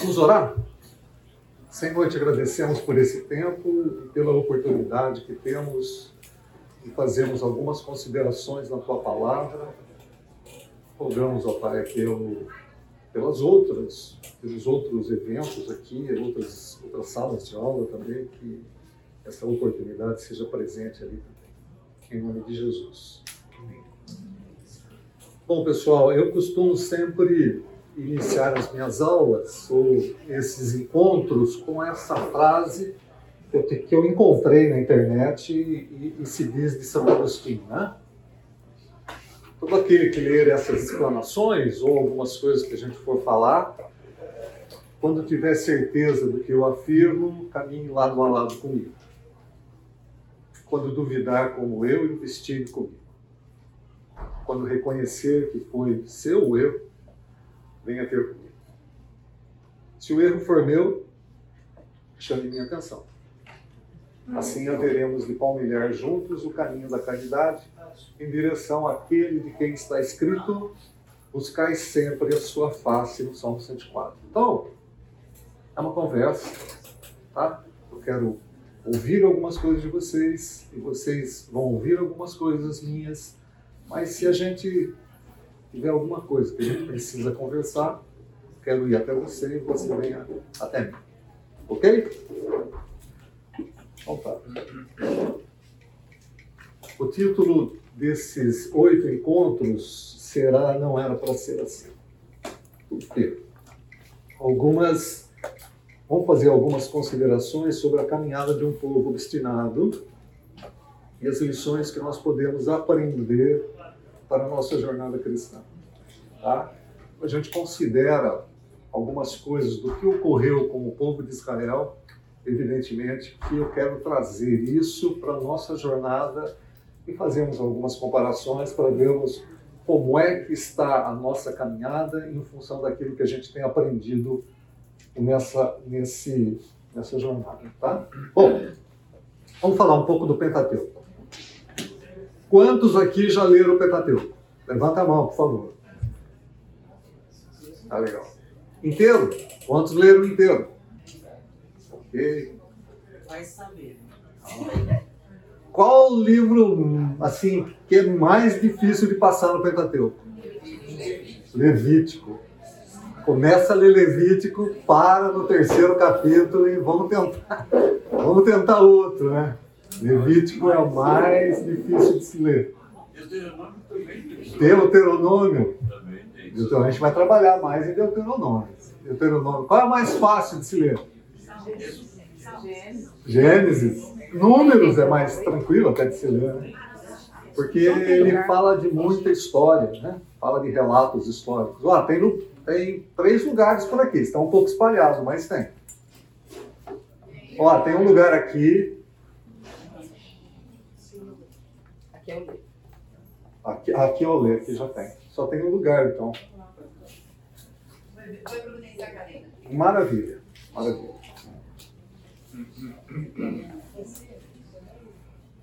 [0.00, 0.56] Vamos orar?
[1.70, 3.68] Senhor, te agradecemos por esse tempo
[4.06, 6.14] e pela oportunidade que temos
[6.82, 9.74] de fazermos algumas considerações na tua palavra.
[10.98, 12.46] Rogamos, ó Pai, pelo,
[13.12, 18.62] pelas outras, pelos outros eventos aqui, outras, outras salas de aula também, que
[19.26, 21.22] essa oportunidade seja presente ali
[22.08, 22.22] também.
[22.22, 23.22] Em nome de Jesus.
[23.58, 23.84] Amém.
[25.46, 27.62] Bom, pessoal, eu costumo sempre
[28.00, 29.96] iniciar as minhas aulas ou
[30.28, 32.94] esses encontros com essa frase
[33.50, 37.94] que eu encontrei na internet e, e se diz de São Agostinho, né?
[39.58, 43.76] Todo aquele que ler essas exclamações ou algumas coisas que a gente for falar,
[45.00, 48.92] quando tiver certeza do que eu afirmo, caminhe lado a lado comigo.
[50.66, 52.94] Quando duvidar como eu, investigue comigo.
[54.46, 56.89] Quando reconhecer que foi seu erro,
[57.84, 58.50] venha ter comigo.
[59.98, 61.06] Se o erro for meu,
[62.18, 63.04] chame minha atenção.
[64.34, 67.66] Assim haveremos de palmilhar juntos o caminho da caridade
[68.18, 70.74] em direção àquele de quem está escrito:
[71.32, 74.16] buscai sempre a sua face no Salmo 104.
[74.30, 74.68] Então,
[75.76, 76.48] é uma conversa,
[77.34, 77.64] tá?
[77.90, 78.38] Eu quero
[78.84, 83.36] ouvir algumas coisas de vocês e vocês vão ouvir algumas coisas minhas,
[83.88, 84.94] mas se a gente
[85.70, 88.02] tiver alguma coisa que a gente precisa conversar,
[88.62, 90.26] quero ir até você e você venha
[90.60, 90.94] até mim.
[91.68, 92.10] Ok?
[94.02, 94.36] Então tá.
[96.98, 101.90] O título desses oito encontros será Não Era para Ser Assim.
[102.88, 103.38] Por quê?
[104.38, 105.28] Algumas.
[106.08, 110.04] Vamos fazer algumas considerações sobre a caminhada de um povo obstinado
[111.20, 113.64] e as lições que nós podemos aprender
[114.30, 115.60] para a nossa jornada cristã.
[116.40, 116.72] Tá?
[117.20, 118.46] A gente considera
[118.92, 121.98] algumas coisas do que ocorreu com o povo de Israel
[122.46, 126.56] evidentemente que eu quero trazer isso para a nossa jornada
[127.06, 129.44] e fazermos algumas comparações para vermos
[129.84, 134.44] como é que está a nossa caminhada em função daquilo que a gente tem aprendido
[135.16, 136.60] nessa, nesse,
[136.94, 137.60] nessa jornada.
[137.80, 138.06] Tá?
[138.34, 138.68] Bom,
[139.60, 140.99] vamos falar um pouco do Pentateuco.
[142.50, 144.34] Quantos aqui já leram o Pentateuco?
[144.66, 145.72] Levanta a mão, por favor.
[147.88, 148.26] Tá legal.
[148.82, 149.30] Inteiro?
[149.66, 150.68] Quantos leram inteiro?
[151.92, 152.56] Ok.
[153.28, 154.00] Vai saber.
[155.72, 160.18] Qual o livro, assim, que é mais difícil de passar no Pentateuco?
[161.54, 162.40] Levítico.
[163.24, 167.68] Começa a ler Levítico, para no terceiro capítulo e vamos tentar,
[168.10, 169.56] vamos tentar outro, né?
[170.02, 172.74] Levítico é o mais difícil de se ler.
[173.14, 173.74] Deuteronômio.
[174.58, 175.76] Deuteronômio?
[176.84, 178.68] A gente vai trabalhar mais em Deuteronômio.
[179.02, 179.64] Deuteronômio.
[179.64, 181.00] Qual é o mais fácil de se ler?
[183.26, 184.14] Gênesis.
[184.32, 186.72] Números é mais tranquilo até de se ler, né?
[187.54, 190.20] Porque ele fala de muita história, né?
[190.40, 191.84] Fala de relatos históricos.
[191.84, 195.68] Ó, tem, tem três lugares por aqui, estão um pouco espalhados, mas tem.
[197.58, 198.99] Ó, tem um lugar aqui.
[202.30, 202.60] Aqui é o Lê.
[203.64, 205.12] Aqui, aqui é o Lê, aqui já tem.
[205.30, 206.32] Só tem um lugar, então.
[209.70, 210.40] Maravilha,
[210.72, 211.14] maravilha.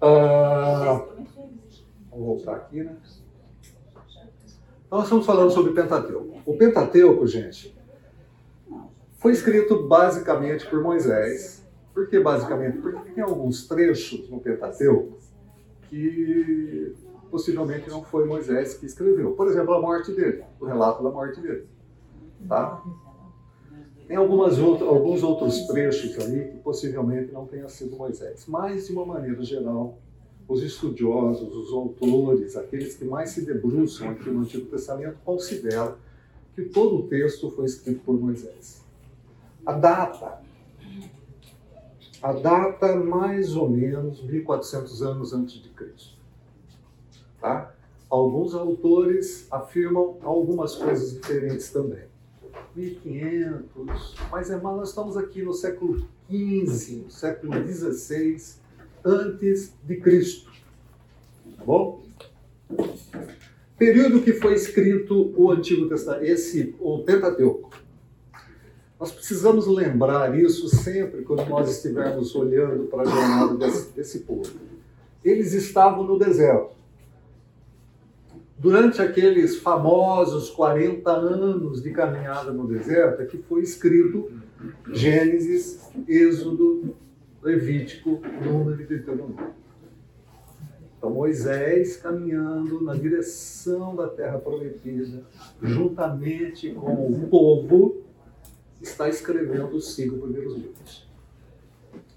[0.02, 1.06] Ah,
[2.12, 2.96] vamos voltar aqui, né?
[4.92, 6.42] Nós estamos falando sobre o Pentateuco.
[6.46, 7.76] O Pentateuco, gente,
[9.18, 11.66] foi escrito basicamente por Moisés.
[11.94, 12.78] Por que basicamente?
[12.78, 15.17] Porque tem alguns trechos no Pentateuco
[15.90, 16.96] que
[17.30, 19.32] possivelmente não foi Moisés que escreveu.
[19.32, 21.66] Por exemplo, a morte dele, o relato da morte dele.
[22.48, 22.82] Tá?
[24.08, 28.94] Tem algumas outras, alguns outros trechos ali que possivelmente não tenha sido Moisés, mas de
[28.94, 29.98] uma maneira geral,
[30.48, 35.96] os estudiosos, os autores, aqueles que mais se debruçam aqui no Antigo Testamento, consideram
[36.56, 38.82] que todo o texto foi escrito por Moisés.
[39.66, 40.42] A data,
[42.22, 46.18] a data mais ou menos 1400 anos antes de Cristo.
[47.40, 47.74] Tá?
[48.10, 52.06] Alguns autores afirmam algumas coisas diferentes também.
[52.76, 58.60] 1500, mas irmão, nós estamos aqui no século XV, século XVI,
[59.04, 60.52] antes de Cristo.
[61.58, 62.04] Tá bom?
[63.78, 67.70] Período que foi escrito o Antigo Testamento, esse, o Pentateuco.
[69.00, 74.50] Nós precisamos lembrar isso sempre quando nós estivermos olhando para a jornada desse, desse povo.
[75.24, 76.76] Eles estavam no deserto.
[78.58, 84.32] durante aqueles famosos 40 anos de caminhada no deserto, é que foi escrito
[84.92, 86.96] Gênesis, Êxodo,
[87.44, 89.52] Levítico, Número e Deuteronômio.
[90.98, 95.24] Então Moisés caminhando na direção da terra prometida,
[95.62, 98.07] juntamente com o povo,
[98.82, 101.08] está escrevendo os cinco primeiros livros.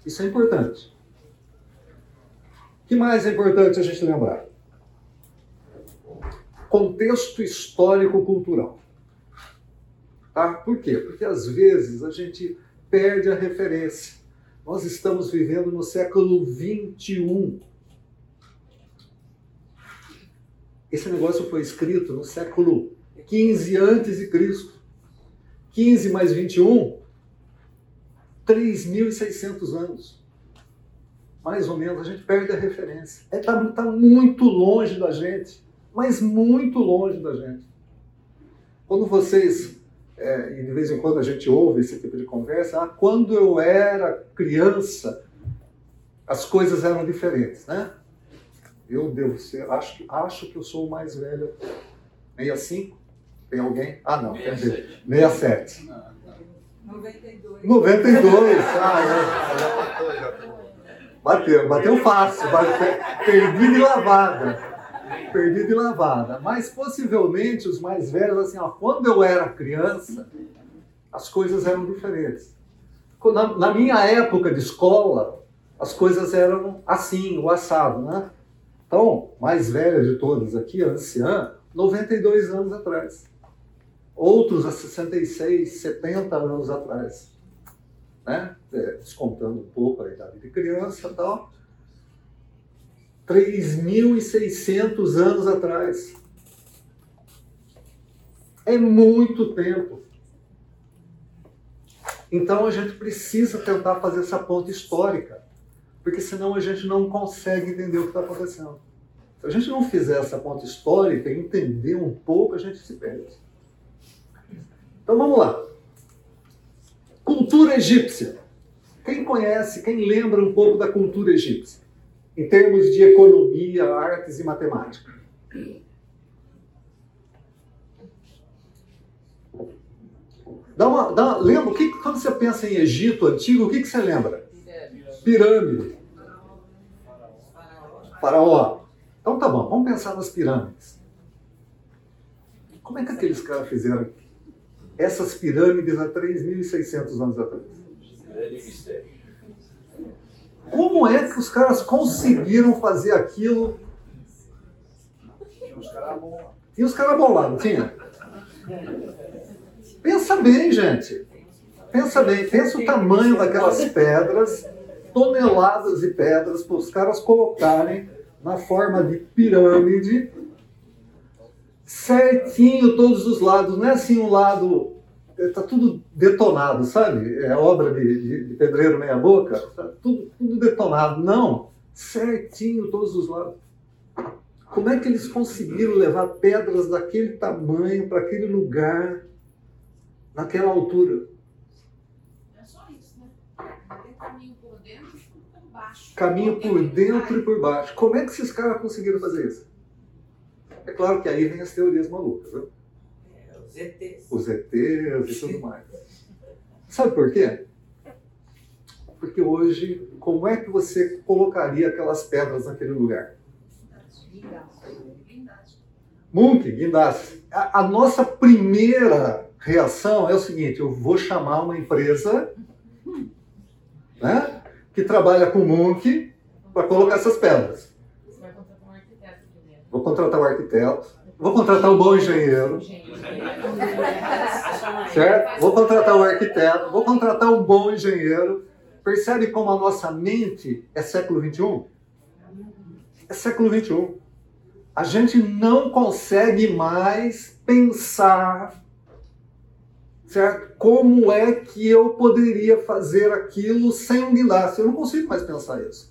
[0.05, 0.95] Isso é importante.
[2.83, 4.45] O que mais é importante a gente lembrar?
[6.69, 8.79] Contexto histórico-cultural.
[10.33, 10.53] Tá?
[10.53, 10.97] Por quê?
[10.97, 12.57] Porque às vezes a gente
[12.89, 14.15] perde a referência.
[14.65, 17.59] Nós estamos vivendo no século 21
[20.91, 22.91] Esse negócio foi escrito no século
[23.25, 24.73] 15 antes de Cristo.
[25.71, 26.97] 15 mais 21,
[28.45, 30.21] 3.600 anos.
[31.43, 33.25] Mais ou menos, a gente perde a referência.
[33.31, 35.63] Está é, tá, tá muito longe da gente,
[35.93, 37.65] mas muito longe da gente.
[38.87, 39.77] Quando vocês,
[40.17, 43.33] é, e de vez em quando a gente ouve esse tipo de conversa, ah, quando
[43.33, 45.25] eu era criança,
[46.27, 47.91] as coisas eram diferentes, né?
[48.89, 51.53] Eu devo ser, acho, acho que eu sou o mais velho.
[52.37, 53.00] 65?
[53.51, 53.99] Tem alguém?
[54.05, 54.33] Ah, não.
[54.33, 55.03] 67.
[55.05, 55.89] 67.
[56.85, 57.63] 92.
[57.63, 59.01] 92, ah,
[60.47, 60.51] é.
[61.21, 64.57] Bateu, bateu fácil, bateu, de lavada.
[65.33, 66.39] Perdi de lavada.
[66.39, 70.27] Mas possivelmente os mais velhos, assim, ó, quando eu era criança,
[71.11, 72.55] as coisas eram diferentes.
[73.23, 75.43] Na, na minha época de escola,
[75.77, 78.31] as coisas eram assim, o assado, né?
[78.87, 83.30] Então, mais velha de todas aqui, a anciã, 92 anos atrás.
[84.15, 87.31] Outros a 66, 70 anos atrás.
[88.25, 88.55] Né?
[88.73, 91.51] É, descontando um pouco a idade de criança e tal.
[93.27, 96.15] 3.600 anos atrás.
[98.65, 100.01] É muito tempo.
[102.31, 105.41] Então a gente precisa tentar fazer essa ponte histórica
[106.03, 108.79] porque senão a gente não consegue entender o que está acontecendo.
[109.39, 112.95] Se a gente não fizer essa ponta histórica e entender um pouco, a gente se
[112.95, 113.27] perde.
[115.11, 115.61] Então vamos lá.
[117.25, 118.39] Cultura egípcia.
[119.03, 121.81] Quem conhece, quem lembra um pouco da cultura egípcia?
[122.37, 125.13] Em termos de economia, artes e matemática.
[130.77, 133.81] Dá uma, dá uma, lembra, o que, quando você pensa em Egito antigo, o que,
[133.81, 134.49] que você lembra?
[135.25, 135.97] Pirâmide.
[138.21, 138.85] Faraó.
[139.19, 141.01] Então tá bom, vamos pensar nas pirâmides.
[142.81, 144.20] Como é que aqueles caras fizeram
[144.97, 147.63] essas pirâmides há 3.600 anos atrás?
[150.69, 153.79] Como é que os caras conseguiram fazer aquilo?
[156.73, 157.93] Tinha os caras bons lá, não tinha?
[160.01, 161.27] Pensa bem, gente.
[161.91, 164.65] Pensa bem, pensa o tamanho daquelas pedras
[165.13, 168.09] toneladas de pedras para os caras colocarem
[168.41, 170.31] na forma de pirâmide,
[171.91, 174.95] certinho todos os lados, não é assim um lado
[175.37, 177.43] está tudo detonado, sabe?
[177.43, 181.21] É obra de, de, de pedreiro meia boca, tá tudo, tudo detonado.
[181.21, 183.55] Não, certinho todos os lados.
[184.67, 189.25] Como é que eles conseguiram levar pedras daquele tamanho para aquele lugar,
[190.33, 191.29] naquela altura?
[196.15, 197.95] caminho por dentro e por baixo.
[197.95, 199.70] Como é que esses caras conseguiram fazer isso?
[200.85, 202.61] É claro que aí vem as teorias malucas, né?
[203.67, 204.27] os ETs.
[204.29, 205.83] Os ETs e tudo mais.
[206.87, 207.65] Sabe por quê?
[209.19, 213.35] Porque hoje, como é que você colocaria aquelas pedras naquele lugar?
[216.33, 217.43] Munk, guindaste.
[217.51, 222.53] A, a nossa primeira reação é o seguinte: eu vou chamar uma empresa,
[224.21, 224.61] né?
[224.93, 226.33] que trabalha com Munch
[226.73, 227.93] para colocar essas pedras.
[228.25, 229.79] Você vai contratar um arquiteto primeiro.
[229.91, 231.07] Vou contratar um arquiteto.
[231.37, 232.79] Vou contratar um bom engenheiro.
[235.13, 235.59] certo?
[235.59, 236.91] Vou contratar um arquiteto.
[236.91, 238.65] Vou contratar um bom engenheiro.
[239.03, 241.85] Percebe como a nossa mente é século XXI?
[243.27, 244.15] É século XXI.
[244.95, 248.81] A gente não consegue mais pensar
[250.31, 250.75] certo?
[250.77, 254.79] Como é que eu poderia fazer aquilo sem um guindaste?
[254.79, 256.10] Eu não consigo mais pensar isso.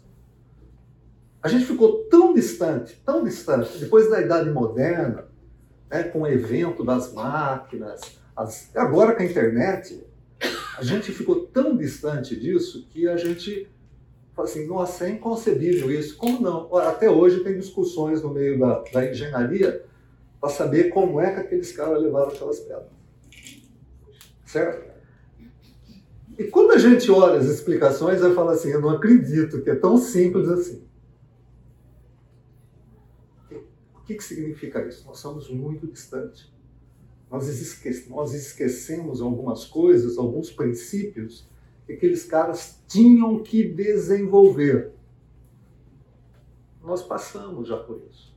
[1.42, 5.26] A gente ficou tão distante, tão distante, depois da Idade Moderna,
[5.90, 8.00] né, com o evento das máquinas,
[8.37, 10.04] as, agora com a internet,
[10.78, 13.68] a gente ficou tão distante disso que a gente
[14.35, 16.16] fala assim, nossa, é inconcebível isso.
[16.16, 16.75] Como não?
[16.76, 19.85] Até hoje tem discussões no meio da, da engenharia
[20.40, 22.87] para saber como é que aqueles caras levaram aquelas pedras.
[24.47, 24.90] Certo?
[26.38, 29.75] E quando a gente olha as explicações, vai falar assim: eu não acredito que é
[29.75, 30.82] tão simples assim.
[33.52, 35.07] O que, que significa isso?
[35.07, 36.50] Nós somos muito distantes.
[37.31, 41.49] Nós, esque nós esquecemos algumas coisas, alguns princípios
[41.87, 44.93] que aqueles caras tinham que desenvolver.
[46.83, 48.35] Nós passamos já por isso.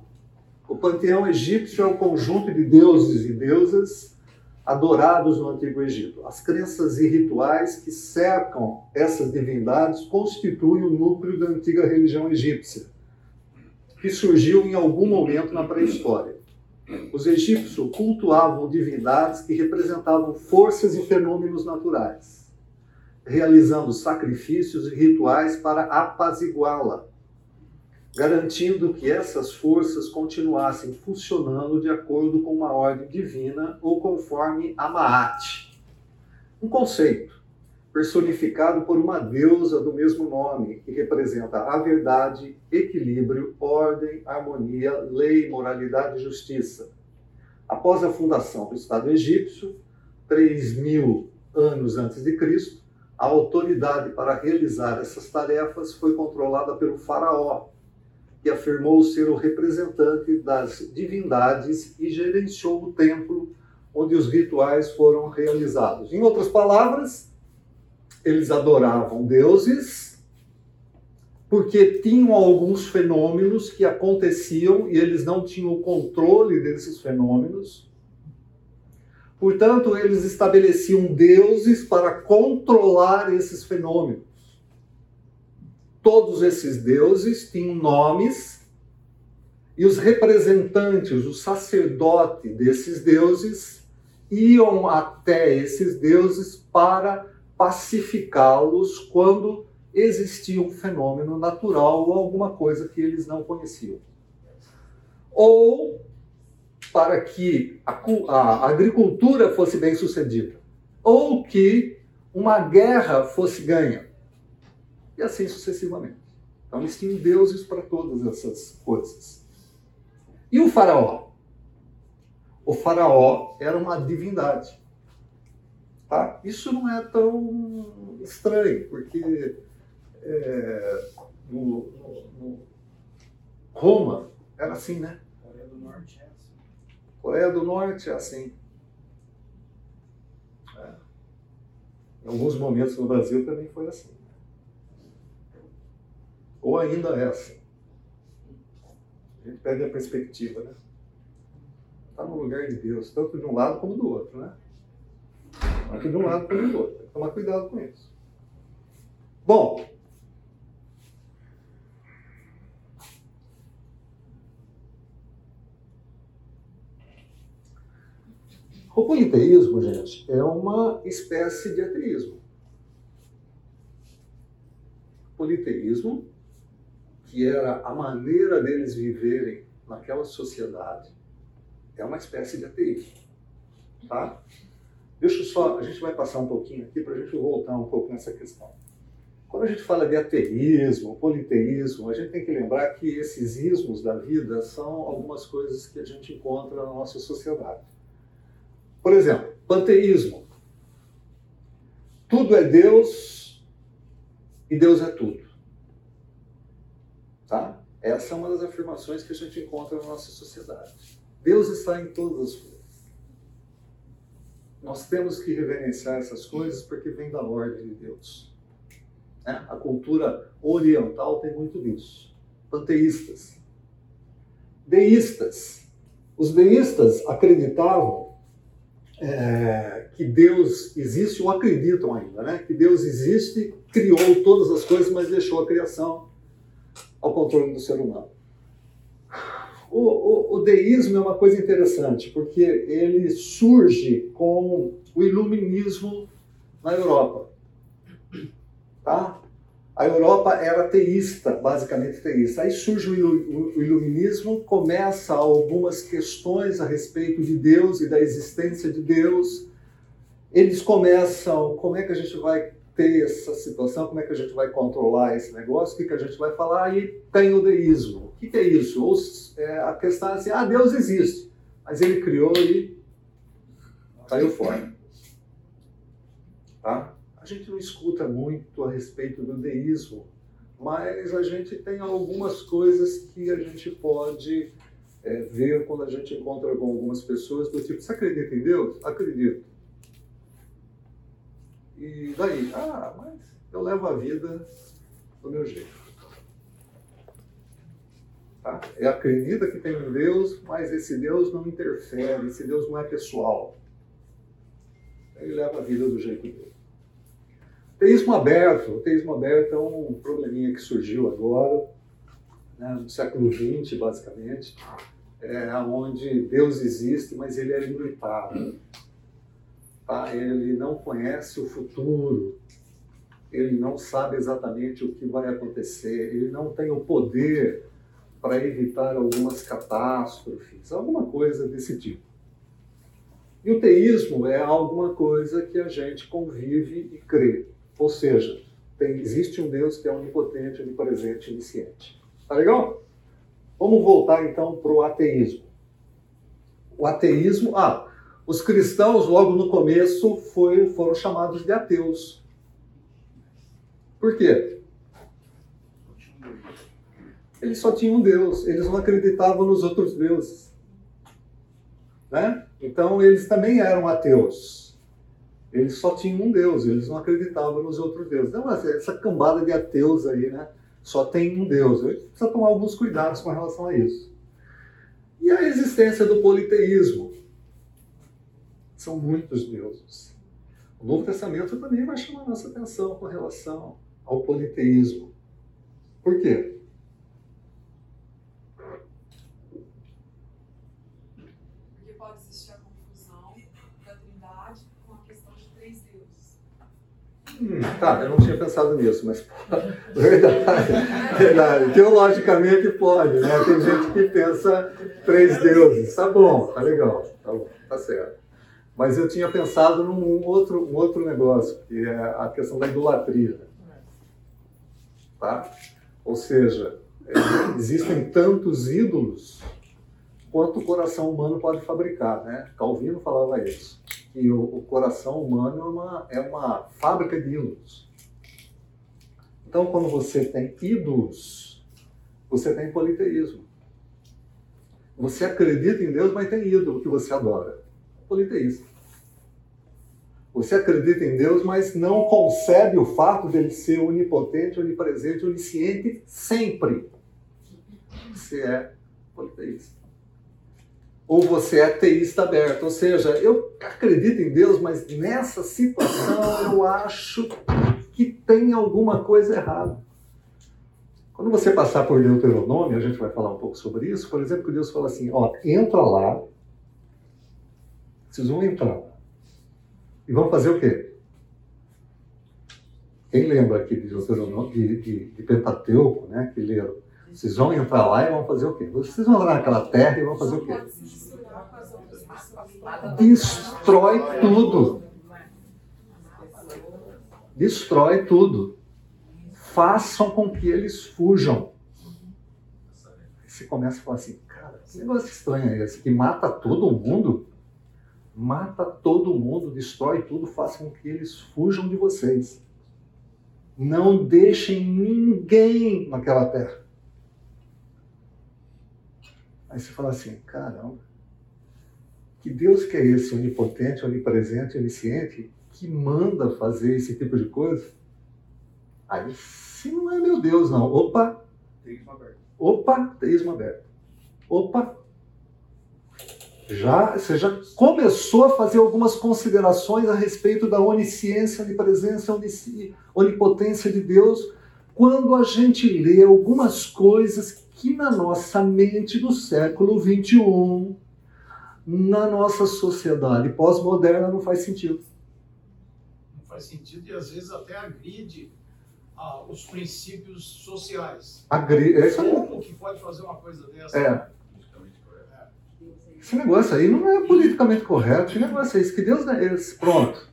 [0.68, 4.18] O panteão egípcio é um conjunto de deuses e deusas
[4.66, 6.28] adorados no Antigo Egito.
[6.28, 12.88] As crenças e rituais que cercam essas divindades constituem o núcleo da antiga religião egípcia,
[14.02, 16.36] que surgiu em algum momento na pré-história.
[17.14, 22.43] Os egípcios cultuavam divindades que representavam forças e fenômenos naturais,
[23.26, 27.06] realizando sacrifícios e rituais para apaziguá-la,
[28.16, 34.90] garantindo que essas forças continuassem funcionando de acordo com uma ordem divina ou conforme a
[34.90, 35.74] Maat.
[36.62, 37.42] Um conceito
[37.94, 45.48] personificado por uma deusa do mesmo nome, que representa a verdade, equilíbrio, ordem, harmonia, lei,
[45.48, 46.90] moralidade e justiça.
[47.70, 49.76] Após a fundação do Estado egípcio,
[50.28, 52.83] 3 mil anos antes de Cristo,
[53.24, 57.70] a autoridade para realizar essas tarefas foi controlada pelo faraó,
[58.42, 63.54] que afirmou ser o representante das divindades e gerenciou o templo
[63.96, 66.12] onde os rituais foram realizados.
[66.12, 67.32] Em outras palavras,
[68.26, 70.22] eles adoravam deuses
[71.50, 77.90] porque tinham alguns fenômenos que aconteciam e eles não tinham o controle desses fenômenos.
[79.44, 84.24] Portanto, eles estabeleciam deuses para controlar esses fenômenos.
[86.02, 88.66] Todos esses deuses tinham nomes
[89.78, 93.86] e os representantes, o sacerdote desses deuses,
[94.32, 103.02] iam até esses deuses para pacificá-los quando existia um fenômeno natural ou alguma coisa que
[103.02, 104.00] eles não conheciam.
[105.34, 106.00] Ou
[106.94, 110.62] para que a, a agricultura fosse bem sucedida,
[111.04, 112.00] ou que
[112.32, 114.08] uma guerra fosse ganha,
[115.18, 116.18] e assim sucessivamente.
[116.68, 119.44] Então eles tinham deuses para todas essas coisas.
[120.52, 121.30] E o faraó?
[122.64, 124.80] O faraó era uma divindade.
[126.08, 126.40] Tá?
[126.44, 129.58] Isso não é tão estranho, porque
[130.22, 131.12] é,
[131.50, 132.60] no, no, no
[133.74, 135.20] Roma era assim, né?
[135.42, 136.23] Coreia do Norte.
[137.24, 138.52] Coreia do Norte é assim.
[140.78, 140.94] É.
[142.26, 144.12] Em alguns momentos no Brasil também foi assim.
[146.62, 147.58] Ou ainda é assim.
[149.42, 150.74] A gente perde a perspectiva, né?
[152.10, 154.54] Está no lugar de Deus, tanto de um lado como do outro, né?
[155.92, 156.96] Aqui de um lado como do outro.
[156.98, 158.12] Tem que tomar cuidado com isso.
[159.46, 159.86] Bom,
[168.96, 172.40] O politeísmo, gente, é uma espécie de ateísmo.
[175.36, 176.26] Politeísmo,
[177.26, 181.12] que era a maneira deles viverem naquela sociedade,
[181.98, 183.14] é uma espécie de ateísmo.
[184.08, 184.40] Tá?
[185.20, 187.86] Deixa eu só, a gente vai passar um pouquinho aqui para a gente voltar um
[187.86, 188.70] pouco nessa questão.
[189.50, 194.04] Quando a gente fala de ateísmo, politeísmo, a gente tem que lembrar que esses ismos
[194.04, 197.93] da vida são algumas coisas que a gente encontra na nossa sociedade.
[199.04, 200.48] Por exemplo, panteísmo.
[202.30, 203.64] Tudo é Deus
[204.72, 205.44] e Deus é tudo.
[207.46, 207.84] Tá?
[208.02, 211.22] Essa é uma das afirmações que a gente encontra na nossa sociedade.
[211.44, 212.74] Deus está em todas as coisas.
[214.82, 218.54] Nós temos que reverenciar essas coisas porque vem da ordem de Deus.
[219.46, 219.66] Né?
[219.70, 222.34] A cultura oriental tem muito disso.
[222.72, 223.58] Panteístas.
[224.88, 225.88] Deístas.
[226.38, 228.33] Os deístas acreditavam
[229.24, 232.58] é, que Deus existe, ou acreditam ainda, né?
[232.68, 236.28] que Deus existe, criou todas as coisas, mas deixou a criação
[237.22, 238.28] ao controle do ser humano.
[239.90, 246.28] O, o, o, deísmo é uma coisa interessante, porque ele surge com o iluminismo
[246.84, 247.50] na Europa.
[249.06, 249.42] Tá?
[250.04, 252.64] A Europa era teísta, basicamente teísta.
[252.64, 259.02] Aí surge o iluminismo, começa algumas questões a respeito de Deus e da existência de
[259.02, 259.66] Deus.
[260.52, 264.36] Eles começam, como é que a gente vai ter essa situação, como é que a
[264.36, 267.64] gente vai controlar esse negócio, o que, que a gente vai falar, e tem o
[267.64, 268.34] deísmo.
[268.36, 269.02] O que, que é isso?
[269.06, 269.16] Ou,
[269.56, 271.50] é, a questão é assim, ah, Deus existe,
[271.86, 272.98] mas ele criou e
[274.28, 274.92] caiu fora.
[276.82, 277.13] Tá?
[277.44, 280.26] A gente não escuta muito a respeito do deísmo,
[280.80, 284.72] mas a gente tem algumas coisas que a gente pode
[285.22, 289.04] é, ver quando a gente encontra com algumas pessoas do tipo, você acredita em Deus?
[289.04, 289.66] Acredito.
[291.98, 292.72] E daí?
[292.74, 293.42] Ah, mas
[293.74, 294.66] eu levo a vida
[295.42, 296.02] do meu jeito.
[298.64, 298.80] Tá?
[298.96, 303.04] Eu acredito que tem um Deus, mas esse Deus não interfere, esse Deus não é
[303.04, 303.78] pessoal.
[305.36, 306.73] Ele leva a vida do jeito dele.
[308.04, 308.92] Teísmo aberto.
[308.92, 311.88] O teísmo aberto é um probleminha que surgiu agora,
[312.78, 314.76] né, no século XX, basicamente,
[315.42, 318.78] é, onde Deus existe, mas ele é limitado
[320.06, 320.36] tá?
[320.36, 322.58] ele não conhece o futuro,
[323.52, 327.86] ele não sabe exatamente o que vai acontecer, ele não tem o poder
[328.42, 332.22] para evitar algumas catástrofes, alguma coisa desse tipo.
[333.64, 337.66] E o teísmo é alguma coisa que a gente convive e crê.
[337.98, 338.62] Ou seja,
[338.98, 342.22] tem, existe um Deus que é onipotente, onipresente, onisciente.
[342.48, 343.04] Tá legal?
[343.80, 345.64] Vamos voltar então para o ateísmo.
[346.98, 348.12] O ateísmo, ah,
[348.46, 352.44] os cristãos, logo no começo, foi, foram chamados de ateus.
[354.20, 354.80] Por quê?
[357.62, 360.74] Eles só tinham um Deus, eles não acreditavam nos outros deuses.
[362.30, 362.66] Né?
[362.82, 364.83] Então, eles também eram ateus.
[365.74, 368.50] Eles só tinham um Deus, eles não acreditavam nos outros deuses.
[368.50, 370.70] Então, essa cambada de ateus aí, né?
[371.02, 372.06] Só tem um Deus.
[372.06, 374.32] A gente precisa tomar alguns cuidados com relação a isso.
[375.42, 377.34] E a existência do politeísmo.
[378.96, 380.34] São muitos deuses.
[380.98, 385.34] O Novo Testamento também vai chamar nossa atenção com relação ao politeísmo.
[386.24, 386.80] Por quê?
[391.98, 393.56] Porque pode existir a confusão
[394.06, 396.58] da Trindade com a questão de três deuses.
[397.64, 399.48] Hum, tá, eu não tinha pensado nisso, mas
[400.14, 400.92] verdade,
[401.38, 401.94] verdade.
[401.94, 403.64] Teologicamente pode, né?
[403.64, 404.92] Tem gente que pensa
[405.26, 406.14] três deuses.
[406.14, 408.44] Tá bom, tá legal, tá bom, tá certo.
[408.98, 413.58] Mas eu tinha pensado num outro, um outro negócio, que é a questão da idolatria.
[415.40, 415.72] Tá?
[416.26, 419.64] Ou seja, é, existem tantos ídolos
[420.52, 422.44] quanto o coração humano pode fabricar.
[422.44, 422.68] Né?
[422.78, 424.02] Calvino falava isso,
[424.34, 428.12] que o, o coração humano é uma, é uma fábrica de ídolos.
[429.68, 431.86] Então, quando você tem ídolos,
[432.50, 433.64] você tem politeísmo.
[435.16, 437.84] Você acredita em Deus, mas tem ídolo que você adora
[438.28, 438.84] politeísta.
[440.54, 447.10] Você acredita em Deus, mas não concebe o fato dele ser onipotente, onipresente, onisciente sempre.
[448.32, 448.94] Você é
[449.36, 450.03] politeísta.
[451.34, 452.84] Ou você é teísta aberto.
[452.84, 457.50] Ou seja, eu acredito em Deus, mas nessa situação eu acho
[458.12, 459.98] que tem alguma coisa errada.
[461.34, 464.30] Quando você passar por Deuteronômio, a gente vai falar um pouco sobre isso.
[464.30, 466.40] Por exemplo, Deus fala assim: ó, entra lá
[468.30, 469.02] vocês vão entrar.
[470.28, 471.16] E vão fazer o quê?
[473.32, 476.52] Quem lembra aqui de, de, de, de Pentateuco, né?
[476.54, 476.94] Que leram.
[477.34, 478.86] Vocês vão entrar lá e vão fazer o quê?
[478.86, 480.82] Vocês vão entrar naquela terra e vão fazer o quê?
[483.18, 485.04] Destrói tudo.
[487.56, 488.78] Destrói tudo.
[489.54, 491.72] Façam com que eles fujam.
[493.42, 496.02] Aí você começa a falar assim, cara, que negócio estranho é esse?
[496.02, 497.48] Que mata todo mundo?
[498.36, 502.64] mata todo mundo, destrói tudo, faça com que eles fujam de vocês.
[503.78, 506.83] Não deixem ninguém naquela terra.
[509.74, 511.00] Aí você fala assim, caramba,
[512.42, 517.84] que Deus que é esse onipotente, onipresente, onisciente, que manda fazer esse tipo de coisa?
[519.10, 520.84] Aí, se não é meu Deus, não.
[520.84, 521.44] Opa!
[521.84, 522.38] Teísmo aberto.
[522.60, 523.84] Opa, teísmo aberto.
[524.48, 524.96] Opa!
[526.70, 532.40] Já, você já começou a fazer algumas considerações a respeito da onisciência, onipresença,
[533.16, 534.54] onipotência de Deus,
[534.94, 540.96] quando a gente lê algumas coisas que na nossa mente do século XXI,
[541.86, 545.04] na nossa sociedade pós-moderna, não faz sentido.
[546.34, 548.50] Não faz sentido e às vezes até agride
[549.18, 551.46] ah, os princípios sociais.
[551.50, 554.00] Agri é Como que pode fazer uma coisa dessa?
[554.00, 554.30] É.
[556.18, 558.32] Esse negócio aí não é politicamente correto.
[558.32, 558.96] Que negócio é esse?
[558.96, 559.78] Que Deus é esse?
[559.78, 560.26] Pronto.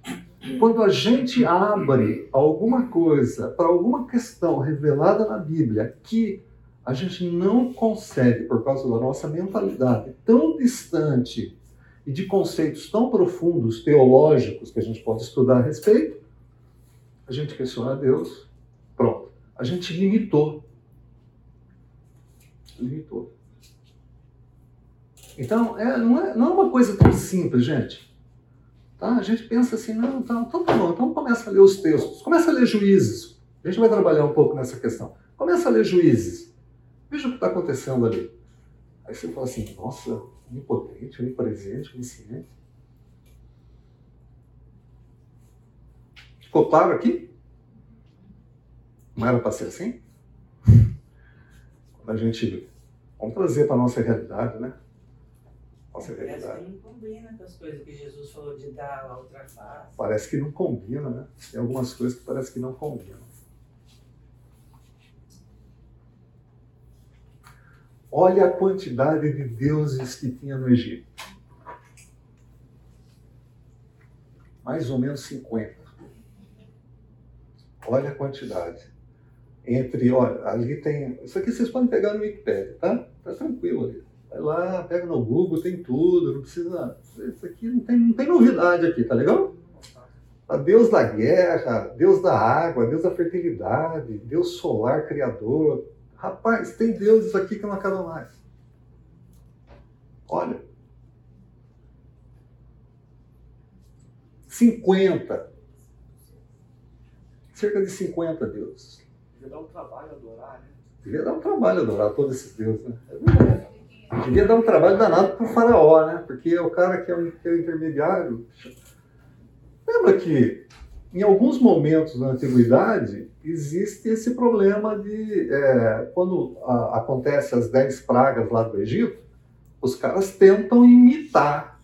[0.61, 6.49] Quando a gente abre alguma coisa para alguma questão revelada na Bíblia que
[6.85, 11.57] a gente não consegue, por causa da nossa mentalidade tão distante
[12.07, 16.19] e de conceitos tão profundos, teológicos, que a gente pode estudar a respeito,
[17.27, 18.49] a gente questiona Deus.
[18.97, 19.29] Pronto.
[19.57, 20.65] A gente limitou.
[22.79, 23.33] Limitou.
[25.39, 28.11] Então, é, não, é, não é uma coisa tão simples, gente.
[28.99, 29.17] Tá?
[29.17, 32.21] A gente pensa assim, não, tá, então tá bom, então começa a ler os textos,
[32.21, 33.41] começa a ler juízes.
[33.65, 35.15] A gente vai trabalhar um pouco nessa questão.
[35.37, 36.50] Começa a ler juízes.
[37.11, 38.31] Veja o que está acontecendo ali.
[39.05, 42.49] Aí você fala assim, nossa, onipotente, onipresente, onisciente.
[46.39, 47.31] Ficou claro aqui?
[49.17, 50.01] Não era para ser assim?
[51.95, 52.69] Quando a gente.
[53.19, 54.73] Vamos trazer para a nossa realidade, né?
[55.93, 56.65] Nossa Parece realidade.
[56.65, 59.97] que não combina com as coisas que Jesus falou de dar a outra face.
[59.97, 61.27] Parece que não combina, né?
[61.51, 63.30] Tem algumas coisas que parece que não combinam.
[68.13, 71.07] Olha a quantidade de deuses que tinha no Egito.
[74.65, 75.75] Mais ou menos 50.
[77.87, 78.91] Olha a quantidade.
[79.65, 81.19] Entre, olha, ali tem.
[81.23, 83.07] Isso aqui vocês podem pegar no Wikipedia, tá?
[83.23, 84.03] Tá tranquilo ali.
[84.29, 86.97] Vai lá, pega no Google, tem tudo, não precisa.
[87.19, 89.55] Isso aqui não tem, não tem novidade aqui, tá legal?
[90.49, 95.85] A Deus da guerra, Deus da água, Deus da fertilidade, Deus solar criador.
[96.21, 98.29] Rapaz, tem deuses aqui que não acabam mais.
[100.29, 100.61] Olha.
[104.47, 105.51] 50.
[107.55, 109.03] Cerca de 50 deuses.
[109.33, 110.69] Devia dar um trabalho adorar, né?
[111.03, 112.99] Devia dar um trabalho adorar todos esses deuses, né?
[113.09, 113.69] É verdade.
[114.27, 116.23] Devia dar um trabalho danado para o faraó, né?
[116.27, 118.47] Porque é o cara que é o, que é o intermediário.
[119.89, 120.67] Lembra que
[121.13, 128.01] em alguns momentos da antiguidade existe esse problema de é, quando a, acontece as dez
[128.01, 129.19] pragas lá do Egito,
[129.81, 131.81] os caras tentam imitar,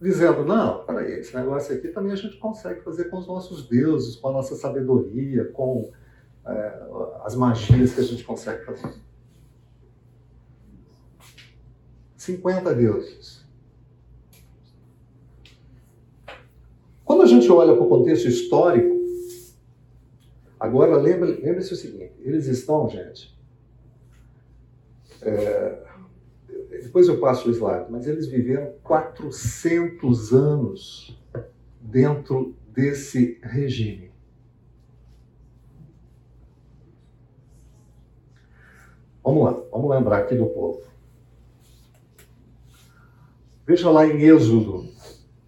[0.00, 4.16] dizendo não, peraí, esse negócio aqui também a gente consegue fazer com os nossos deuses,
[4.16, 5.90] com a nossa sabedoria, com
[6.46, 6.82] é,
[7.24, 8.94] as magias que a gente consegue fazer.
[12.16, 13.46] 50 deuses.
[17.04, 18.96] Quando a gente olha para o contexto histórico,
[20.58, 23.36] agora lembre-se lembre o seguinte: eles estão, gente.
[25.22, 25.82] É,
[26.82, 31.18] depois eu passo o slide, mas eles viveram 400 anos
[31.80, 34.10] dentro desse regime.
[39.22, 40.82] Vamos lá, vamos lembrar aqui do povo.
[43.66, 44.88] Veja lá em Êxodo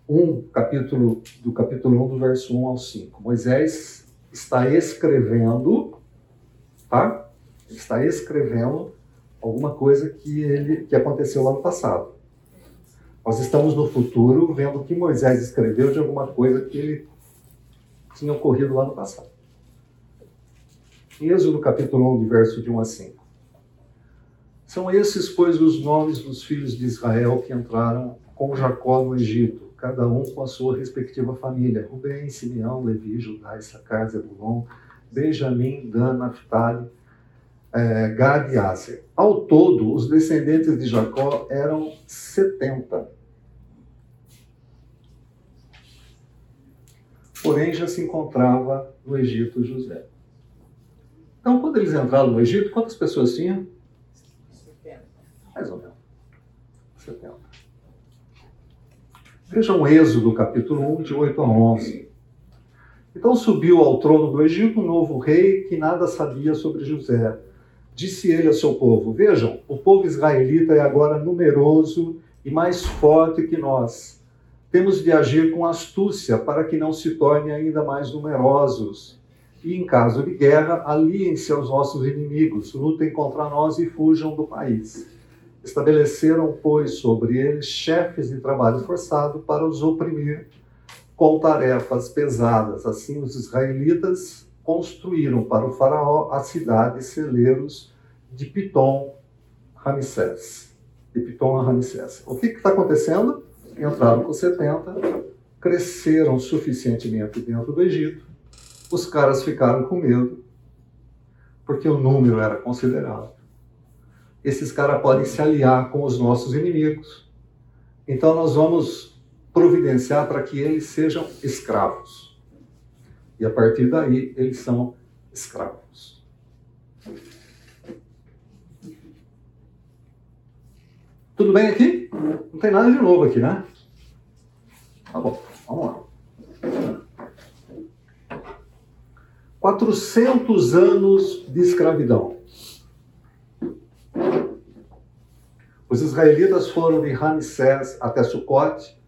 [0.09, 3.23] 1, capítulo, do capítulo 1, do verso 1 ao 5.
[3.23, 5.99] Moisés está escrevendo,
[6.89, 7.31] tá?
[7.69, 8.93] Ele está escrevendo
[9.43, 12.13] alguma coisa que, ele, que aconteceu lá no passado.
[13.25, 17.09] Nós estamos no futuro vendo que Moisés escreveu de alguma coisa que ele
[18.15, 19.29] tinha ocorrido lá no passado.
[21.21, 23.25] Êxodo capítulo 1, de verso de 1 a 5.
[24.67, 29.68] São esses, pois, os nomes dos filhos de Israel que entraram com Jacó no Egito,
[29.79, 34.65] cada um com a sua respectiva família: Rubem, Simeão, Levi, Judá, Issacar, Zebulon,
[35.11, 36.89] Benjamim, Dan, Naphtali,
[37.73, 39.05] é, Gad e Aser.
[39.17, 43.11] Ao todo, os descendentes de Jacó eram 70.
[47.43, 50.07] Porém, já se encontrava no Egito José.
[51.41, 53.67] Então, quando eles entraram no Egito, quantas pessoas tinham?
[55.55, 55.95] Mais ou menos.
[56.99, 57.48] 70.
[59.51, 62.07] Vejam Êxodo, capítulo 1, de 8 a 11.
[63.17, 67.35] Então subiu ao trono do Egito um novo rei que nada sabia sobre José.
[67.95, 73.45] Disse ele ao seu povo: Vejam, o povo israelita é agora numeroso e mais forte
[73.45, 74.23] que nós.
[74.71, 79.19] Temos de agir com astúcia para que não se tornem ainda mais numerosos.
[79.65, 84.45] e, em caso de guerra, aliem-se aos nossos inimigos, lutem contra nós e fujam do
[84.45, 85.18] país.
[85.63, 90.49] Estabeleceram, pois, sobre eles chefes de trabalho forçado para os oprimir
[91.17, 92.87] com tarefas pesadas.
[92.87, 97.93] Assim, os israelitas construíram para o faraó a cidade e celeiros
[98.33, 99.17] de Pitom,
[99.75, 100.77] Ramsés.
[101.13, 102.23] De Pitom a Ramsés.
[102.27, 103.45] O que está acontecendo?
[103.77, 105.25] Entraram com 70,
[105.61, 108.25] cresceram suficientemente dentro do Egito,
[108.91, 110.45] os caras ficaram com medo,
[111.65, 113.38] porque o número era considerável.
[114.45, 117.29] Esses caras podem se aliar com os nossos inimigos.
[118.07, 119.21] Então nós vamos
[119.53, 122.39] providenciar para que eles sejam escravos.
[123.39, 124.95] E a partir daí eles são
[125.33, 126.25] escravos.
[131.37, 132.11] Tudo bem aqui?
[132.53, 133.65] Não tem nada de novo aqui, né?
[135.13, 136.09] Tá bom, vamos lá.
[139.61, 142.38] 400 anos de escravidão.
[145.89, 148.99] Os israelitas foram de Ramsés até Sucote.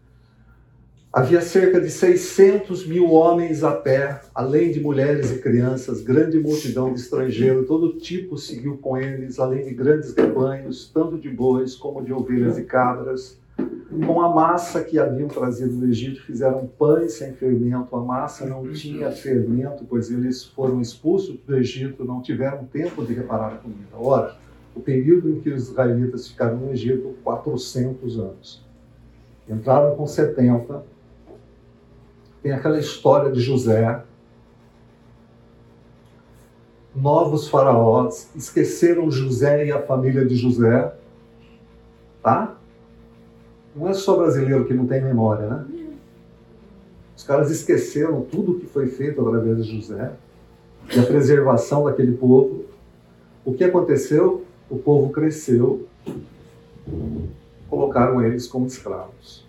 [1.13, 6.93] Havia cerca de 600 mil homens a pé, além de mulheres e crianças, grande multidão
[6.93, 12.03] de estrangeiros, todo tipo seguiu com eles, além de grandes rebanhos, tanto de bois como
[12.03, 13.37] de ovelhas e cabras.
[14.05, 17.93] Com a massa que haviam trazido do Egito, fizeram pães sem fermento.
[17.93, 23.13] A massa não tinha fermento, pois eles foram expulsos do Egito, não tiveram tempo de
[23.13, 23.89] reparar a comida.
[23.93, 24.37] Ora,
[24.75, 28.63] o período em que os israelitas ficaram no Egito, 400 anos.
[29.49, 30.83] Entraram com 70.
[32.41, 34.03] Tem aquela história de José.
[36.95, 40.93] Novos faraós esqueceram José e a família de José.
[42.21, 42.55] Tá?
[43.75, 45.65] Não é só brasileiro que não tem memória, né?
[47.15, 50.11] Os caras esqueceram tudo o que foi feito através de José
[50.93, 52.65] e a preservação daquele povo.
[53.45, 54.43] O que aconteceu?
[54.71, 55.85] O povo cresceu,
[57.69, 59.45] colocaram eles como escravos.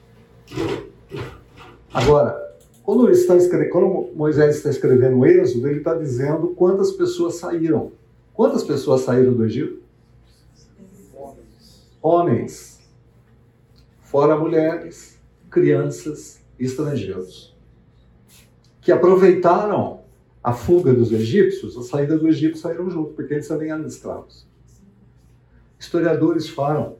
[1.94, 2.37] Agora,
[2.82, 3.35] quando, está
[3.70, 7.92] quando Moisés está escrevendo o Êxodo, ele está dizendo quantas pessoas saíram.
[8.35, 9.80] Quantas pessoas saíram do Egito?
[12.02, 12.80] Homens
[14.02, 17.56] fora mulheres, crianças e estrangeiros,
[18.80, 20.00] que aproveitaram
[20.42, 24.50] a fuga dos egípcios, a saída do Egito saíram junto, porque eles também eram escravos.
[25.82, 26.96] Historiadores falam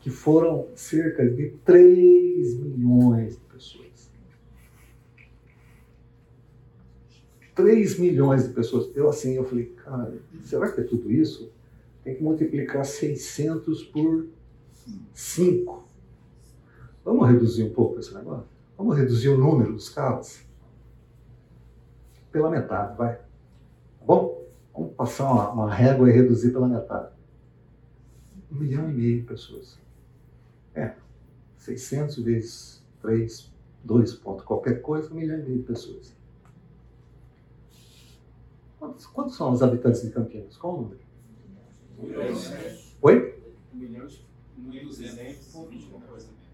[0.00, 4.10] que foram cerca de 3 milhões de pessoas.
[7.54, 8.90] 3 milhões de pessoas.
[8.96, 11.52] Eu assim, eu falei, cara, será que é tudo isso?
[12.02, 14.28] Tem que multiplicar 600 por
[15.12, 15.84] 5.
[17.04, 18.46] Vamos reduzir um pouco esse negócio?
[18.78, 20.40] Vamos reduzir o número dos carros?
[22.32, 23.16] Pela metade, vai.
[23.16, 24.42] Tá bom?
[24.72, 27.19] Vamos passar uma, uma régua e reduzir pela metade.
[28.50, 29.78] Um milhão e meio de pessoas.
[30.74, 30.94] É,
[31.58, 33.50] 600 vezes 3,
[33.84, 36.12] 2 pontos qualquer coisa, um milhão e meio de pessoas.
[38.78, 40.56] Quantos, quantos são os habitantes de Campinas?
[40.56, 41.00] Qual o número?
[43.02, 43.38] Oi?
[43.74, 44.08] 1 milhão
[44.72, 45.68] e 200 1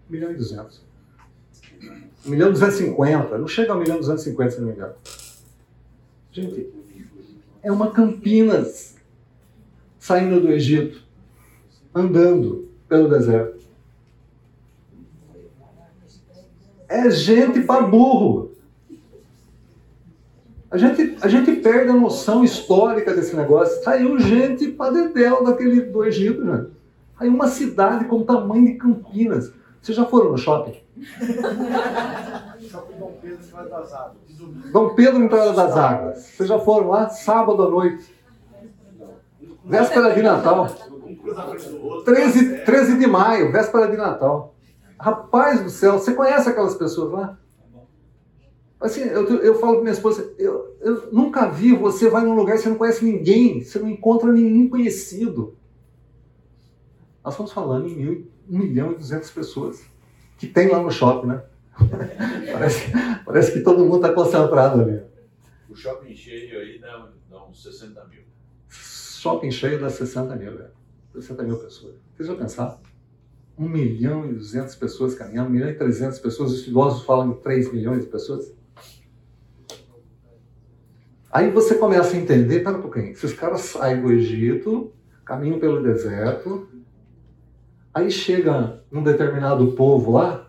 [0.09, 0.81] milhão e 200.
[2.25, 3.37] 1 milhão e 250.
[3.37, 4.93] Não chega a 1 milhão e 250, se não me engano.
[6.31, 6.69] Gente,
[7.63, 8.95] é uma Campinas
[9.97, 11.03] saindo do Egito,
[11.97, 13.57] andando pelo deserto.
[16.87, 18.51] É gente para burro.
[20.69, 23.83] A gente, a gente perde a noção histórica desse negócio.
[23.83, 26.65] Saiu gente para dedéu daquele, do Egito, né?
[27.19, 29.51] Aí uma cidade com o tamanho de Campinas.
[29.81, 30.75] Vocês já foram no shopping?
[32.69, 34.17] Shopping Dom Pedro, Entrada das Águas.
[34.71, 36.17] Dom Pedro, Entrada das Águas.
[36.19, 38.13] Vocês já foram lá sábado à noite?
[39.63, 40.67] Véspera de Natal.
[42.03, 44.55] 13, 13 de maio, véspera de Natal.
[44.99, 47.39] Rapaz do céu, você conhece aquelas pessoas lá?
[48.79, 52.55] Assim, eu, eu falo para minha esposa, eu, eu nunca vi, você vai num lugar
[52.55, 55.57] e você não conhece ninguém, você não encontra nenhum conhecido.
[57.23, 59.83] Nós estamos falando em mil, 1 milhão e 200 pessoas
[60.37, 61.43] que tem lá no shopping, né?
[62.53, 62.91] parece,
[63.25, 65.01] parece que todo mundo está concentrado ali.
[65.67, 68.21] O shopping cheio aí dá, dá uns 60 mil.
[68.69, 70.76] Shopping cheio dá 60 mil, velho.
[71.21, 71.95] 60 mil pessoas.
[72.15, 72.77] Vocês já pensaram?
[73.57, 77.39] 1 milhão e 200 pessoas caminhando, 1 milhão e 300 pessoas, os estudiosos falam de
[77.41, 78.55] 3 milhões de pessoas.
[81.31, 84.93] Aí você começa a entender, pera um pouquinho, esses caras saem do Egito,
[85.25, 86.67] caminham pelo deserto,
[87.97, 90.47] Aí chega um determinado povo lá,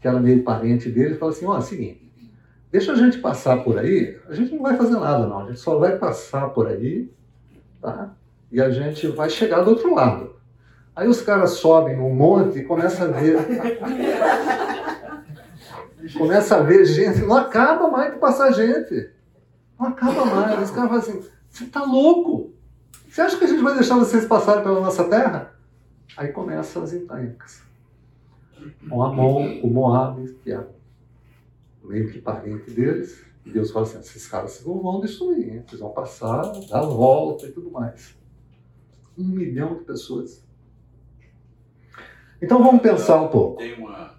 [0.00, 2.12] que era meio parente dele, e fala assim: ó, é o seguinte,
[2.72, 5.60] deixa a gente passar por aí, a gente não vai fazer nada não, a gente
[5.60, 7.08] só vai passar por aí,
[7.80, 8.16] tá?
[8.50, 10.36] E a gente vai chegar do outro lado.
[10.96, 13.36] Aí os caras sobem num monte e começam a ver.
[16.16, 19.10] começa a ver gente, não acaba mais de passar gente.
[19.78, 20.62] Não acaba mais.
[20.62, 22.52] Os caras falam assim: você tá louco?
[23.08, 25.54] Você acha que a gente vai deixar vocês passarem pela nossa terra?
[26.16, 27.62] Aí começam as encrencas.
[28.90, 30.66] O Amon, o Moab, que é
[31.84, 35.64] meio que parente deles, Deus fala assim: esses caras vão destruir, hein?
[35.68, 38.17] eles vão passar, dar volta e tudo mais.
[39.18, 40.46] Um milhão de pessoas.
[42.40, 43.58] Então vamos pensar um pouco.
[43.58, 44.14] Tem uma,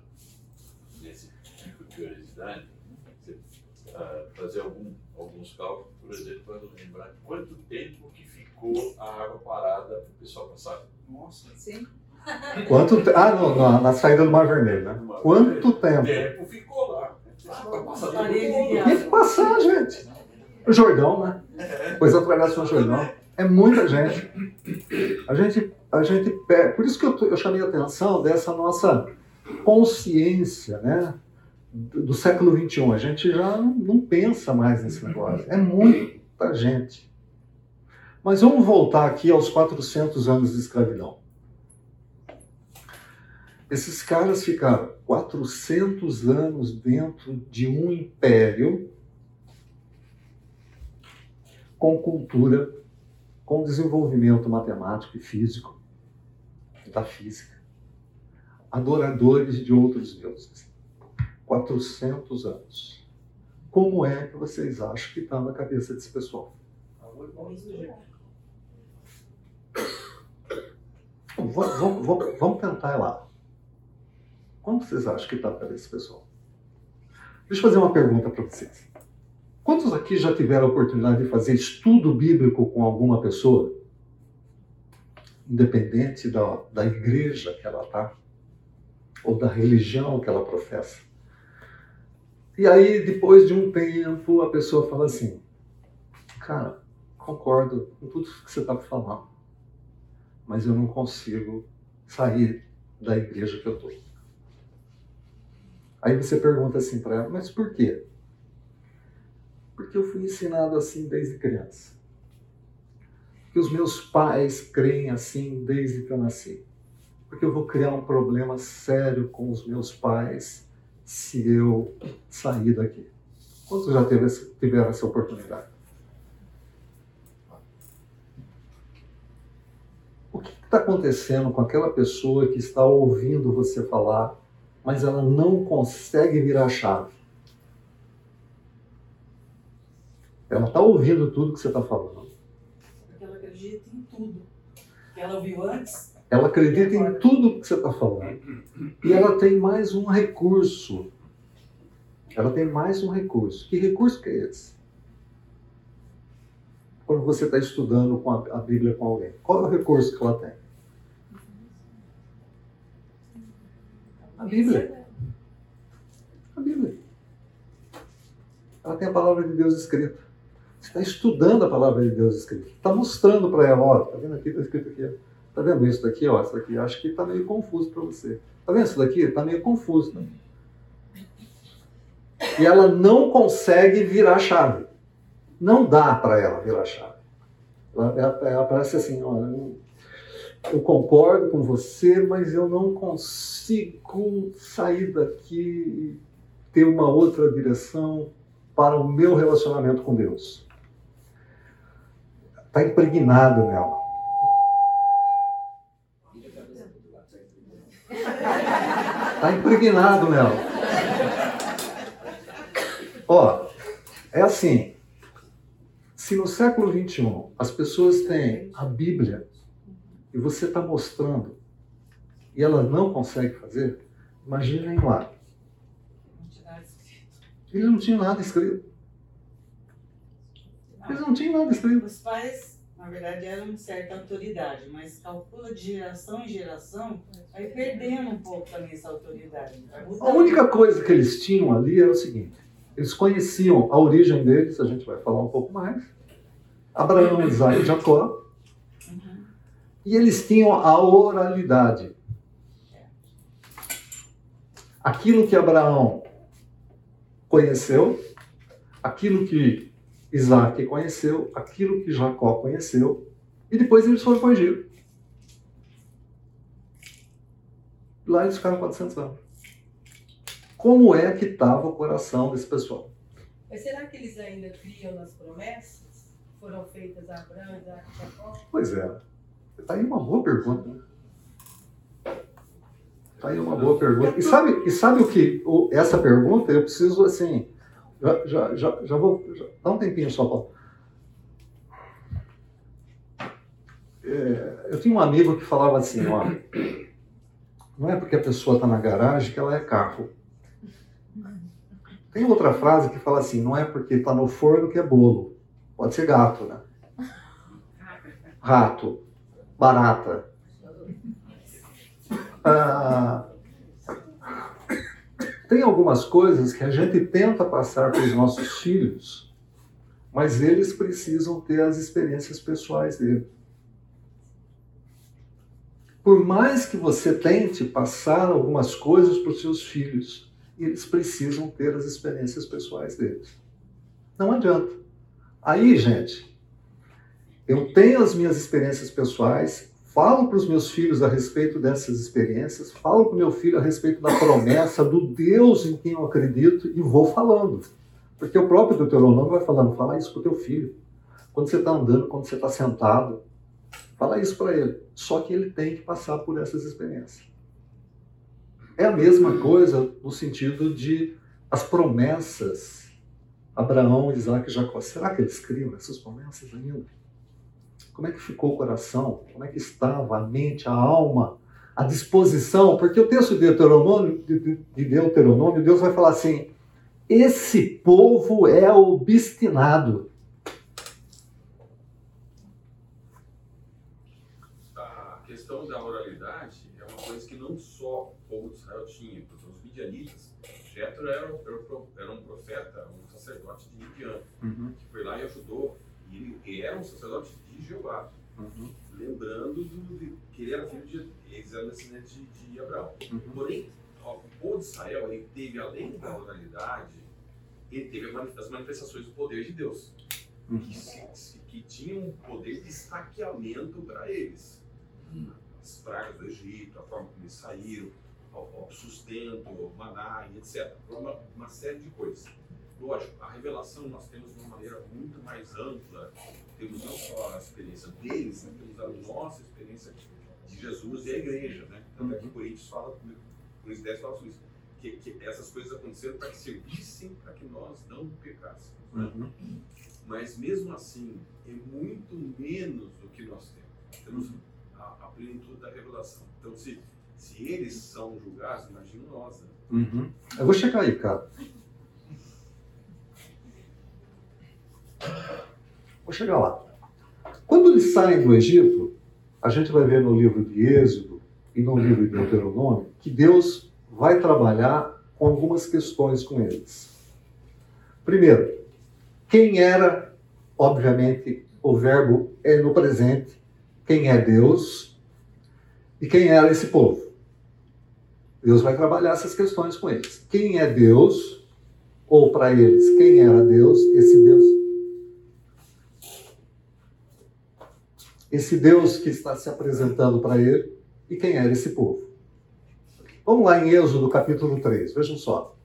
[1.01, 2.67] nesse tipo de curiosidade,
[3.23, 9.23] você, uh, fazer algum, alguns cálculos, por exemplo, para lembrar quanto tempo que ficou a
[9.23, 10.85] água parada para o pessoal passar.
[11.07, 11.49] Nossa.
[11.55, 11.87] Sim.
[12.67, 13.09] Quanto te...
[13.11, 14.93] Ah, no, na, na saída do Mar Vermelho, né?
[14.95, 16.05] Mar Quanto tempo?
[16.05, 17.17] tempo ficou lá.
[17.65, 18.83] Mundo.
[18.83, 20.07] Tem que passar, gente.
[20.67, 21.41] O Jordão, né?
[21.97, 23.09] Pois atravessa o Jordão.
[23.39, 24.29] É muita gente.
[25.25, 26.29] A gente, a gente.
[26.75, 29.09] Por isso que eu, eu chamei a atenção dessa nossa
[29.63, 31.13] consciência, né?
[31.71, 32.91] Do, do século XXI.
[32.91, 35.45] A gente já não, não pensa mais nesse negócio.
[35.47, 37.09] É muita gente.
[38.21, 41.19] Mas vamos voltar aqui aos 400 anos de escravidão.
[43.71, 48.91] Esses caras ficaram 400 anos dentro de um império
[51.77, 52.77] com cultura,
[53.49, 55.81] com desenvolvimento matemático e físico,
[56.93, 57.59] da física,
[58.71, 60.71] adoradores de outros deuses.
[61.47, 63.09] 400 anos.
[63.71, 66.55] Como é que vocês acham que está na cabeça desse pessoal?
[71.35, 73.27] Vamos, tentar ir lá.
[74.61, 76.27] Como vocês acham que está na cabeça desse pessoal?
[77.47, 78.87] Deixa eu fazer uma pergunta para vocês.
[79.69, 83.71] Quantos aqui já tiveram a oportunidade de fazer estudo bíblico com alguma pessoa?
[85.47, 88.17] Independente da, da igreja que ela está,
[89.23, 90.99] ou da religião que ela professa.
[92.57, 95.39] E aí, depois de um tempo, a pessoa fala assim:
[96.39, 96.81] Cara,
[97.15, 99.27] concordo com tudo que você está falando,
[100.47, 101.63] mas eu não consigo
[102.07, 102.65] sair
[102.99, 103.91] da igreja que eu estou.
[106.01, 108.09] Aí você pergunta assim para ela: Mas por quê?
[109.79, 111.93] Porque eu fui ensinado assim desde criança.
[113.45, 116.65] Porque os meus pais creem assim desde que eu nasci.
[117.29, 120.67] Porque eu vou criar um problema sério com os meus pais
[121.05, 121.95] se eu
[122.29, 123.09] sair daqui.
[123.69, 124.27] Quantos já teve
[124.59, 125.69] tiveram essa oportunidade?
[130.33, 134.37] O que está acontecendo com aquela pessoa que está ouvindo você falar,
[134.83, 137.18] mas ela não consegue virar a chave?
[140.49, 142.27] Ela está ouvindo tudo que você está falando.
[143.07, 144.41] Porque ela acredita em tudo.
[145.13, 146.15] Que ela ouviu antes.
[146.29, 148.39] Ela acredita em tudo que você está falando.
[149.03, 151.11] E ela tem mais um recurso.
[152.35, 153.69] Ela tem mais um recurso.
[153.69, 154.73] Que recurso que é esse?
[157.05, 160.23] Quando você está estudando com a, a Bíblia com alguém, qual é o recurso que
[160.23, 160.53] ela tem?
[164.37, 165.05] A Bíblia.
[166.55, 166.97] A Bíblia.
[168.83, 170.28] Ela tem a palavra de Deus escrita.
[170.81, 172.67] Está estudando a palavra de Deus escrita.
[172.69, 175.09] Está mostrando para ela, ó, tá vendo aqui, está escrito aqui, ó.
[175.53, 176.41] Tá vendo isso daqui, ó?
[176.41, 178.39] Isso daqui, acho que tá meio confuso para você.
[178.65, 179.27] Tá vendo isso daqui?
[179.27, 180.13] Tá meio confuso.
[180.15, 180.25] Né?
[182.59, 184.85] E ela não consegue virar a chave.
[185.59, 187.13] Não dá para ela virar a chave.
[187.93, 189.75] Ela, ela, ela parece assim, eu-
[190.71, 196.19] eu concordo com você, mas eu não consigo sair daqui e
[196.71, 198.29] ter uma outra direção
[198.75, 200.65] para o meu relacionamento com Deus.
[202.69, 203.99] Está impregnado nela.
[209.35, 210.55] Está impregnado nela.
[213.27, 213.67] Ó,
[214.31, 214.93] é assim.
[216.15, 219.47] Se no século XXI as pessoas têm a Bíblia
[220.31, 221.57] e você está mostrando
[222.55, 223.99] e ela não consegue fazer,
[224.45, 225.31] imaginem lá.
[227.73, 228.88] Ele não tinha nada escrito.
[231.09, 232.05] Eles não tinham nada escrito.
[232.05, 237.65] Os pais, na verdade, eram de certa autoridade, mas calcula de geração em geração, vai
[237.65, 239.83] perdendo um pouco também essa autoridade.
[240.21, 242.59] A única coisa que eles tinham ali era o seguinte:
[242.95, 246.03] eles conheciam a origem deles, a gente vai falar um pouco mais.
[246.93, 248.45] Abraão, Isaac e Jacó.
[249.09, 249.45] Uhum.
[250.05, 252.15] E eles tinham a oralidade.
[255.01, 256.23] Aquilo que Abraão
[257.47, 258.23] conheceu,
[259.01, 259.88] aquilo que
[260.31, 263.31] Isaac conheceu, aquilo que Jacó conheceu,
[263.71, 264.89] e depois eles foram para o Egito.
[268.27, 269.39] Lá eles ficaram 400 anos.
[270.77, 273.11] Como é que estava o coração desse pessoal?
[273.69, 278.53] Mas será que eles ainda criam nas promessas que foram feitas a Abraão, e Jacó?
[278.71, 279.21] Pois é.
[279.77, 280.89] Está aí uma boa pergunta.
[280.89, 281.01] Né?
[283.35, 284.37] Está aí uma boa pergunta.
[284.37, 285.63] E sabe, e sabe o que?
[285.91, 287.68] Essa pergunta eu preciso assim.
[288.21, 289.43] Já, já, já, já vou.
[289.55, 290.69] Já, dá um tempinho só.
[294.23, 296.45] É, eu tinha um amigo que falava assim, ó.
[297.97, 300.29] Não é porque a pessoa está na garagem que ela é carro.
[302.31, 305.57] Tem outra frase que fala assim, não é porque está no forno que é bolo.
[305.97, 306.77] Pode ser gato, né?
[308.61, 309.23] Rato,
[309.77, 310.45] barata.
[312.63, 313.48] Ah,
[315.69, 319.53] tem algumas coisas que a gente tenta passar para os nossos filhos,
[320.33, 323.45] mas eles precisam ter as experiências pessoais dele.
[326.23, 331.93] Por mais que você tente passar algumas coisas para os seus filhos, eles precisam ter
[331.95, 333.49] as experiências pessoais deles.
[334.39, 334.91] Não adianta.
[335.61, 336.49] Aí, gente,
[337.67, 342.91] eu tenho as minhas experiências pessoais, falo para os meus filhos a respeito dessas experiências,
[342.91, 346.87] falo para o meu filho a respeito da promessa, do Deus em quem eu acredito
[346.87, 347.81] e vou falando.
[348.37, 350.95] Porque o próprio Deuteronômio vai falando, fala isso para o teu filho.
[351.53, 353.43] Quando você está andando, quando você está sentado,
[354.17, 354.97] fala isso para ele.
[355.13, 357.47] Só que ele tem que passar por essas experiências.
[358.97, 361.35] É a mesma coisa no sentido de
[361.69, 363.09] as promessas.
[363.75, 364.99] Abraão, Isaac e Jacó.
[364.99, 367.18] Será que eles criam essas promessas ainda?
[368.13, 369.43] Como é que ficou o coração?
[369.51, 371.57] Como é que estava a mente, a alma,
[371.95, 372.97] a disposição?
[372.97, 376.69] Porque o texto de Deuteronômio, de Deuteronômio Deus vai falar assim:
[377.27, 380.31] esse povo é obstinado.
[384.95, 389.65] A questão da oralidade é uma coisa que não só povo de Israel tinha, porque
[389.67, 390.51] os midianitas,
[390.91, 391.45] Jetro era,
[392.17, 394.93] era, um profeta, um sacerdote de Midian, uhum.
[394.97, 395.97] que foi lá e ajudou,
[396.31, 398.93] e ele, ele era um sacerdote de Jeová, uhum.
[399.13, 403.13] lembrando do, de, que ele era filho de, eles eram descendentes de, de Abraão.
[403.31, 403.39] Uhum.
[403.53, 403.89] Porém,
[404.23, 407.13] ó, o povo de Israel, ele teve, além da oralidade,
[407.91, 410.13] ele teve as manifestações do poder de Deus,
[410.69, 410.79] uhum.
[410.79, 414.81] que, que tinham um poder de estaqueamento para eles.
[415.33, 415.51] Uhum.
[415.81, 418.11] As pragas do Egito, a forma como eles saíram,
[418.53, 420.95] ao, sustento, maná e etc.
[421.09, 422.45] Uma, uma série de coisas.
[422.99, 426.33] Lógico, a revelação nós temos de uma maneira muito mais ampla.
[426.79, 428.73] Temos não só a experiência deles, né?
[428.79, 430.13] temos a nossa experiência
[430.67, 431.85] de Jesus e a igreja.
[431.85, 432.03] Né?
[432.17, 433.19] Tanto é que Coríntios fala,
[433.83, 434.59] Coríntios 10 fala sobre isso,
[435.01, 438.97] que, que essas coisas aconteceram para que servissem para que nós não pecássemos.
[439.13, 439.31] Né?
[439.35, 439.81] Uhum.
[440.25, 444.25] Mas mesmo assim, é muito menos do que nós temos.
[444.25, 444.51] Temos
[444.95, 446.43] a, a plenitude da revelação.
[446.59, 446.99] Então, se
[447.39, 449.61] se eles são julgados, imagina nós.
[449.61, 449.67] Né?
[449.91, 450.31] Uhum.
[450.57, 451.49] Eu vou chegar aí, cara.
[456.29, 456.85] Vou chegar lá.
[457.65, 459.13] Quando eles saem do Egito,
[459.59, 461.41] a gente vai ver no livro de Êxodo
[461.75, 467.09] e no livro de Deuteronômio que Deus vai trabalhar com algumas questões com eles.
[468.23, 468.75] Primeiro,
[469.47, 470.31] quem era,
[470.77, 473.59] obviamente, o verbo é no presente,
[474.05, 475.19] quem é Deus
[476.21, 477.23] e quem era esse povo.
[478.63, 480.45] Deus vai trabalhar essas questões com eles.
[480.47, 481.67] Quem é Deus?
[482.27, 483.97] Ou para eles, quem era Deus?
[484.13, 484.78] Esse Deus.
[488.51, 490.93] Esse Deus que está se apresentando para ele
[491.29, 492.23] e quem era esse povo.
[493.45, 495.75] Vamos lá em Êxodo capítulo 3, vejam só.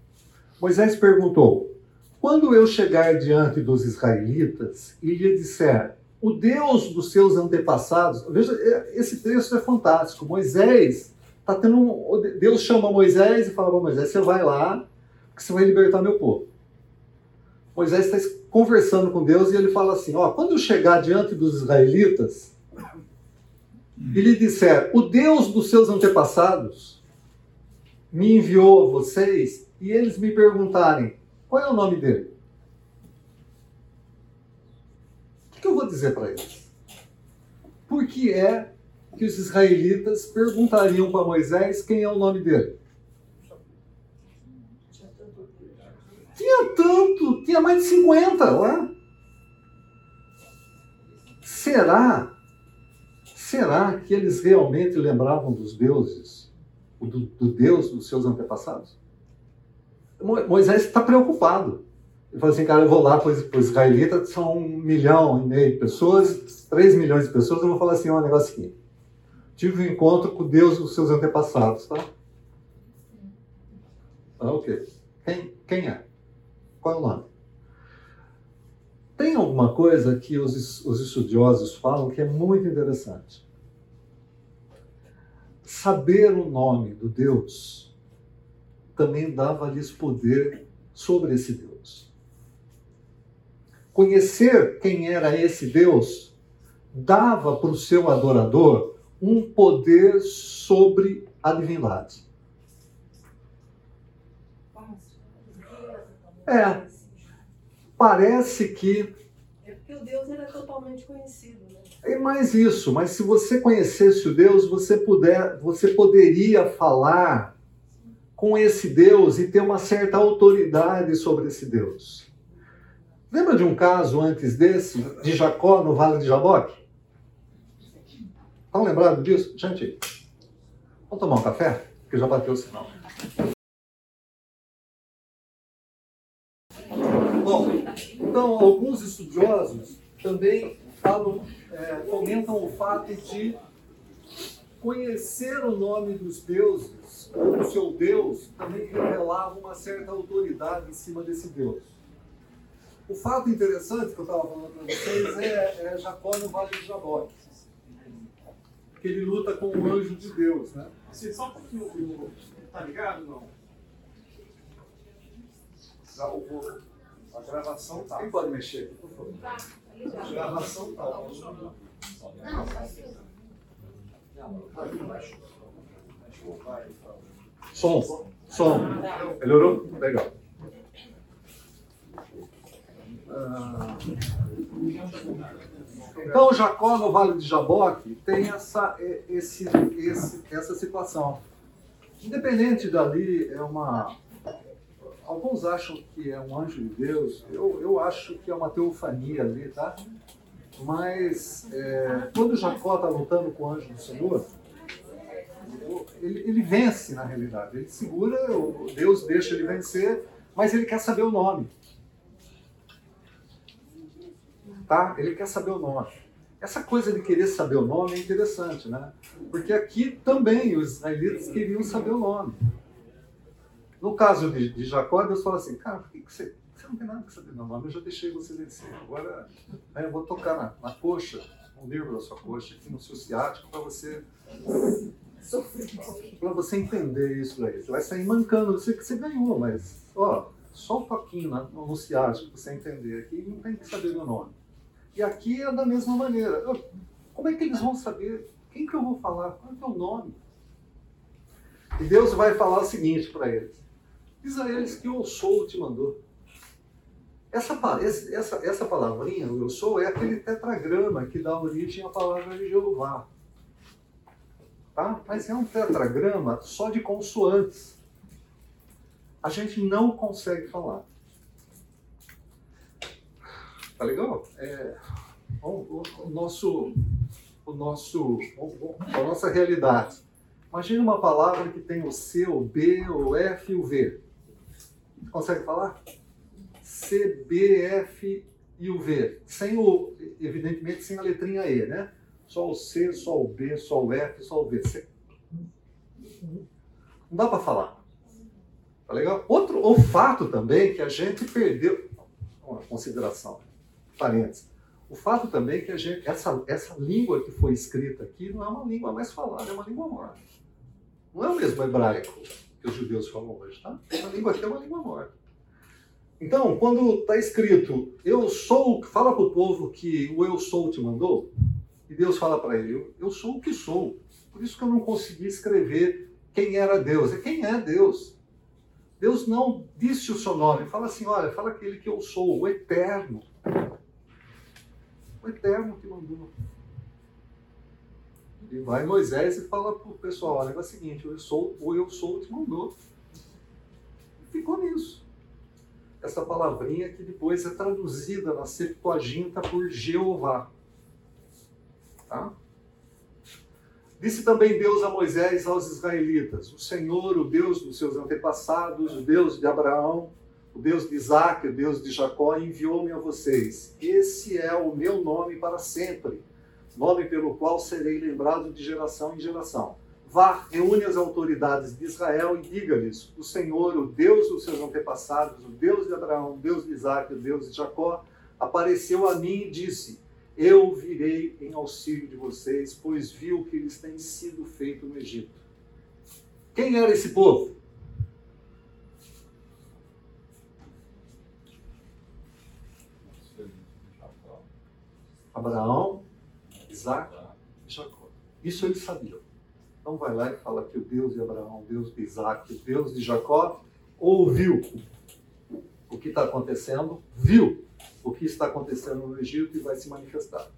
[0.60, 1.74] Moisés perguntou:
[2.20, 8.52] Quando eu chegar diante dos israelitas e lhe disser, o Deus dos seus antepassados, veja,
[8.94, 10.24] esse texto é fantástico.
[10.24, 14.86] Moisés Tá tendo um, Deus chama Moisés e fala Moisés: você vai lá,
[15.36, 16.46] que você vai libertar meu povo.
[17.76, 21.56] Moisés está conversando com Deus e ele fala assim: ó, quando eu chegar diante dos
[21.56, 22.53] israelitas
[23.96, 27.02] e lhe disser: o Deus dos seus antepassados
[28.12, 31.16] me enviou a vocês e eles me perguntarem:
[31.48, 32.30] qual é o nome dele?
[35.56, 36.70] O que eu vou dizer para eles?
[37.88, 38.74] Por que é
[39.16, 42.78] que os israelitas perguntariam para Moisés quem é o nome dele.
[46.36, 48.90] Tinha tanto, tinha mais de 50 lá.
[51.42, 52.33] Será?
[53.54, 56.52] Será que eles realmente lembravam dos deuses,
[57.00, 58.98] do, do Deus dos seus antepassados?
[60.20, 61.84] Moisés está preocupado.
[62.32, 65.70] Ele falou assim, cara, eu vou lá para os israelitas, são um milhão e meio
[65.70, 68.74] de pessoas, três milhões de pessoas, eu vou falar assim, um negócio aqui.
[69.54, 72.04] Tive um encontro com Deus dos seus antepassados, tá?
[74.40, 74.84] Ah, ok.
[75.24, 76.04] Quem, quem é?
[76.80, 77.22] Qual é o nome?
[79.16, 83.43] Tem alguma coisa que os, os estudiosos falam que é muito interessante.
[85.64, 87.94] Saber o nome do Deus
[88.96, 92.12] também dava-lhes poder sobre esse Deus.
[93.92, 96.34] Conhecer quem era esse Deus
[96.92, 102.24] dava para o seu adorador um poder sobre a divindade.
[106.46, 106.86] É,
[107.96, 109.14] parece que.
[109.64, 111.63] É porque o Deus era totalmente conhecido?
[112.04, 117.56] É mais isso, mas se você conhecesse o Deus, você, puder, você poderia falar
[118.36, 122.30] com esse Deus e ter uma certa autoridade sobre esse Deus.
[123.32, 126.74] Lembra de um caso antes desse, de Jacó no Vale de Jaboque?
[128.66, 129.56] Estão lembrados disso?
[129.56, 129.98] Gente,
[131.08, 131.86] vamos tomar um café?
[132.02, 132.86] Porque já bateu o sinal.
[137.42, 137.70] Bom,
[138.20, 143.56] então alguns estudiosos também falam, é, comentam o fato de
[144.80, 150.94] conhecer o nome dos deuses, ou o seu Deus, também revelava uma certa autoridade em
[150.94, 151.82] cima desse Deus.
[153.06, 156.86] O fato interessante que eu estava falando para vocês é, é, Jacó no Vale de
[156.86, 157.34] Jaboque.
[159.00, 160.88] Que ele luta com o anjo de Deus, né?
[161.12, 162.30] Você só porque o.
[162.72, 163.26] Tá ligado?
[163.26, 163.42] Não.
[166.16, 166.78] Já o vou-
[167.34, 168.18] A gravação tá.
[168.18, 169.34] Quem pode mexer aqui, por favor?
[170.02, 170.94] A gravação.
[177.72, 178.30] Som.
[178.48, 178.78] Som.
[179.40, 179.88] Melhorou?
[179.98, 180.32] Legal.
[186.16, 188.96] Então, Jacó no Vale de Jaboque tem essa,
[189.28, 189.68] esse,
[189.98, 191.40] esse, essa situação.
[192.22, 194.16] Independente dali, é uma.
[195.26, 199.42] Alguns acham que é um anjo de Deus, eu, eu acho que é uma teofania
[199.42, 199.96] ali, tá?
[200.80, 204.44] Mas é, quando Jacó está lutando com o anjo do Senhor,
[206.20, 207.76] ele, ele vence na realidade.
[207.76, 208.38] Ele segura,
[208.94, 211.68] Deus deixa ele vencer, mas ele quer saber o nome.
[214.86, 215.14] Tá?
[215.18, 216.08] Ele quer saber o nome.
[216.60, 219.12] Essa coisa de querer saber o nome é interessante, né?
[219.50, 222.54] Porque aqui também os israelitas queriam saber o nome.
[224.04, 226.94] No caso de, de Jacó, Deus fala assim: cara, por que que você, você não
[226.96, 227.86] tem nada que saber do nome?
[227.86, 228.94] Eu já deixei você vencer.
[228.96, 229.48] Agora
[229.94, 231.42] né, eu vou tocar na, na coxa,
[231.80, 234.22] no nervo da sua coxa, aqui no seu ciático, para você
[236.38, 237.82] para você entender isso daí.
[237.82, 242.48] Você vai sair mancando, você que você ganhou, mas ó, só um toquinho no ciático
[242.50, 244.50] para você entender aqui, não tem que saber meu nome.
[245.16, 246.58] E aqui é da mesma maneira.
[246.58, 246.84] Eu-
[247.32, 248.50] Como é que eles vão saber?
[248.70, 249.52] Quem que eu vou falar?
[249.52, 250.34] Qual é o teu nome?
[252.00, 253.83] E Deus vai falar o seguinte para eles:
[254.44, 256.20] Eles que eu sou te mandou.
[257.50, 262.58] Essa, essa, essa palavrinha, o eu sou, é aquele tetragrama que dá origem à palavra
[262.58, 263.26] de Jeová.
[264.94, 265.20] Tá?
[265.26, 267.96] Mas é um tetragrama só de consoantes.
[269.42, 271.04] A gente não consegue falar.
[273.96, 274.46] Tá legal?
[274.58, 274.96] É,
[275.62, 276.92] o, o- o nosso,
[277.64, 280.18] o nosso, o- a nossa realidade.
[280.70, 284.23] Imagina uma palavra que tem o C, o B, o F e o V.
[285.30, 286.02] Consegue falar?
[286.82, 288.46] C, B, F
[288.78, 289.40] e o V.
[289.46, 292.12] Sem o, evidentemente, sem a letrinha E, né?
[292.46, 294.82] Só o C, só o B, só o F, só o V.
[294.86, 295.08] C.
[296.42, 296.66] Não
[297.30, 298.04] dá para falar.
[299.06, 299.44] Tá legal?
[299.48, 302.10] Outro, o fato também que a gente perdeu.
[302.66, 303.60] Uma consideração,
[304.18, 304.70] parênteses.
[305.10, 308.68] O fato também que a gente, essa, essa língua que foi escrita aqui não é
[308.68, 310.38] uma língua mais falada, é uma língua morta.
[311.34, 312.32] Não é o mesmo hebraico
[312.84, 313.98] que os judeus falam hoje, tá?
[314.10, 315.32] Essa língua aqui é uma língua morta.
[316.38, 321.00] Então, quando está escrito, eu sou, fala para o povo que o eu sou te
[321.00, 321.50] mandou,
[322.10, 324.18] e Deus fala para ele, eu, sou o que sou.
[324.52, 327.32] Por isso que eu não consegui escrever quem era Deus.
[327.32, 328.38] É quem é Deus.
[329.18, 330.86] Deus não disse o seu nome.
[330.86, 333.42] Fala assim, olha, fala aquele que eu sou, o eterno.
[335.42, 336.50] O eterno que mandou.
[338.70, 341.94] E vai Moisés e fala para o pessoal, olha, é o seguinte, eu sou, o
[341.94, 342.96] eu sou te mandou.
[344.50, 345.24] Ficou nisso.
[346.22, 350.70] Essa palavrinha que depois é traduzida na Septuaginta por Jeová.
[352.28, 352.52] Tá?
[354.20, 359.14] Disse também Deus a Moisés e aos israelitas: O Senhor, o Deus dos seus antepassados,
[359.14, 360.30] o Deus de Abraão,
[360.74, 363.94] o Deus de Isaac, o Deus de Jacó, enviou-me a vocês.
[364.00, 366.40] Esse é o meu nome para sempre,
[366.96, 369.96] nome pelo qual serei lembrado de geração em geração.
[370.28, 375.64] Vá, reúne as autoridades de Israel e diga-lhes: o Senhor, o Deus dos seus antepassados,
[375.64, 378.24] o Deus de Abraão, o Deus de Isaac, o Deus de Jacó,
[378.58, 380.18] apareceu a mim e disse:
[380.56, 385.16] Eu virei em auxílio de vocês, pois vi o que lhes tem sido feito no
[385.16, 385.50] Egito.
[386.74, 387.76] Quem era esse povo?
[395.54, 396.23] Abraão,
[397.04, 397.36] Isaac
[397.86, 398.30] e Jacó.
[398.62, 399.38] Isso eles sabiam.
[400.00, 402.78] Então vai lá e fala que o Deus de Abraão, o Deus de Isaac, o
[402.78, 403.84] Deus de Jacó
[404.18, 404.80] ouviu
[406.10, 407.84] o que está acontecendo, viu
[408.22, 410.70] o que está acontecendo no Egito e vai se manifestar.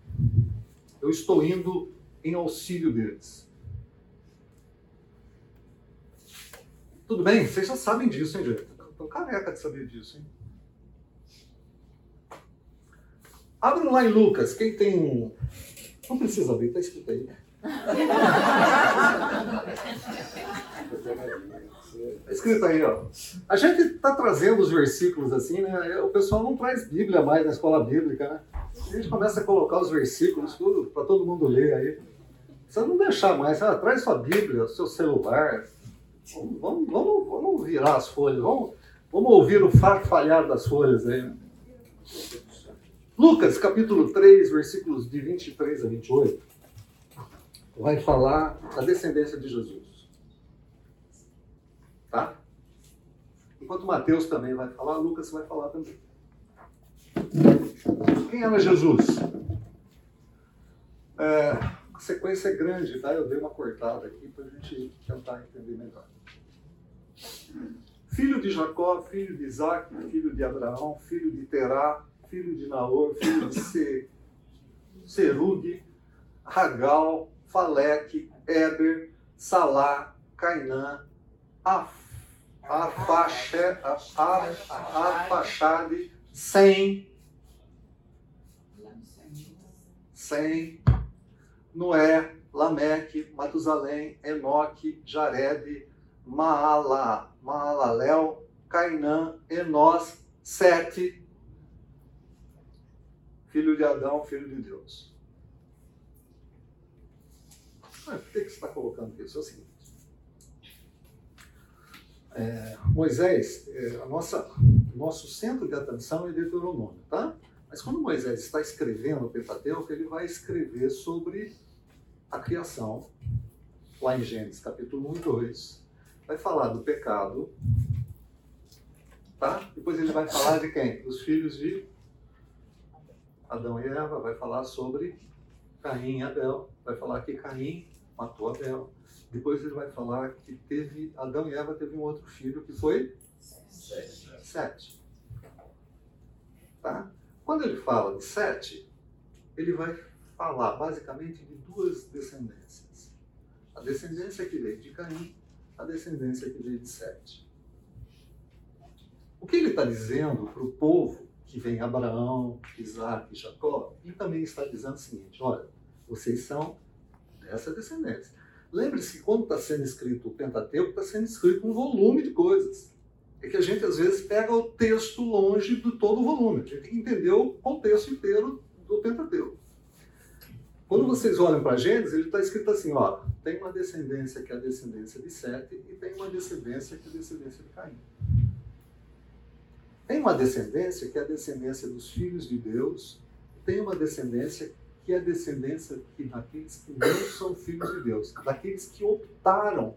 [1.00, 1.92] Eu estou indo
[2.24, 3.48] em auxílio deles.
[7.06, 7.46] Tudo bem?
[7.46, 8.66] Vocês já sabem disso, hein, gente?
[8.90, 10.26] Estou careca de saber disso, hein?
[13.60, 15.32] Abram lá em Lucas, quem tem.
[16.08, 17.28] Não precisa abrir, está escrito aí.
[22.20, 23.04] Está escrito aí, ó.
[23.48, 25.98] A gente está trazendo os versículos assim, né?
[26.00, 28.40] O pessoal não traz Bíblia mais na escola bíblica, né?
[28.88, 31.98] A gente começa a colocar os versículos tudo para todo mundo ler aí.
[32.64, 35.64] Precisa não deixar mais, ah, traz sua Bíblia, seu celular.
[36.34, 38.72] Vamos, vamos, vamos, virar as folhas, vamos,
[39.12, 41.30] vamos ouvir o farfalhar das folhas aí.
[43.18, 46.42] Lucas, capítulo 3, versículos de 23 a 28,
[47.74, 50.08] vai falar da descendência de Jesus.
[52.10, 52.36] Tá?
[53.60, 55.96] Enquanto Mateus também vai falar, Lucas vai falar também.
[58.30, 59.06] Quem era Jesus?
[61.18, 61.52] É,
[61.94, 63.14] a sequência é grande, tá?
[63.14, 66.04] Eu dei uma cortada aqui para a gente tentar entender melhor.
[68.08, 73.14] Filho de Jacó, filho de Isaac, filho de Abraão, filho de Terá, filho de Naor,
[73.14, 74.08] filho de Se,
[75.04, 75.82] Serug,
[76.44, 81.04] Ragal, Faleque, Eber, Salá, Cainã,
[84.88, 87.10] Arfaxade, Sem,
[90.12, 90.80] Sem,
[91.74, 95.86] Noé, Lameque, Matusalém, Enoque, Jared,
[96.24, 101.25] Maala, Maalalel, Cainã, Enós, Sete,
[103.56, 105.10] filho de Adão, filho de Deus.
[108.06, 109.38] Ah, por que você está colocando isso?
[109.38, 109.66] É o seguinte.
[112.34, 114.46] É, Moisés, é, a nossa,
[114.94, 117.34] nosso centro de atenção é Deuteronômio, tá?
[117.70, 121.56] Mas quando Moisés está escrevendo o Pentateuco, ele vai escrever sobre
[122.30, 123.08] a criação,
[124.02, 125.82] lá em Gênesis capítulo 1 e 2.
[126.26, 127.50] Vai falar do pecado,
[129.40, 129.70] tá?
[129.74, 131.02] Depois ele vai falar de quem?
[131.02, 131.95] Dos filhos de
[133.48, 135.18] Adão e Eva, vai falar sobre
[135.82, 137.86] Caim e Abel, vai falar que Caim
[138.16, 138.92] matou Abel.
[139.30, 143.16] Depois ele vai falar que teve Adão e Eva teve um outro filho que foi
[143.86, 144.30] Sete.
[144.42, 145.00] Sete.
[146.82, 147.10] Tá?
[147.44, 148.88] Quando ele fala de sete,
[149.56, 149.96] ele vai
[150.36, 153.12] falar basicamente de duas descendências.
[153.74, 155.34] A descendência que veio de Caim,
[155.78, 157.46] a descendência que veio de Sete.
[159.40, 164.14] O que ele está dizendo para o povo que vem Abraão, Isaac e Jacó, ele
[164.14, 165.66] também está dizendo o seguinte: olha,
[166.08, 166.76] vocês são
[167.40, 168.34] dessa descendência.
[168.72, 172.94] Lembre-se que quando está sendo escrito o Pentateuco, está sendo escrito um volume de coisas.
[173.40, 176.62] É que a gente às vezes pega o texto longe do todo o volume.
[176.62, 179.56] A gente tem que entender o contexto inteiro do Pentateuco.
[180.88, 184.56] Quando vocês olham para Gênesis, ele está escrito assim: ó, tem uma descendência que é
[184.56, 187.96] a descendência de Sete e tem uma descendência que é a descendência de Caim.
[190.06, 193.20] Tem uma descendência que é a descendência dos filhos de Deus,
[193.64, 194.72] tem uma descendência
[195.04, 199.94] que é a descendência que, daqueles que não são filhos de Deus, daqueles que optaram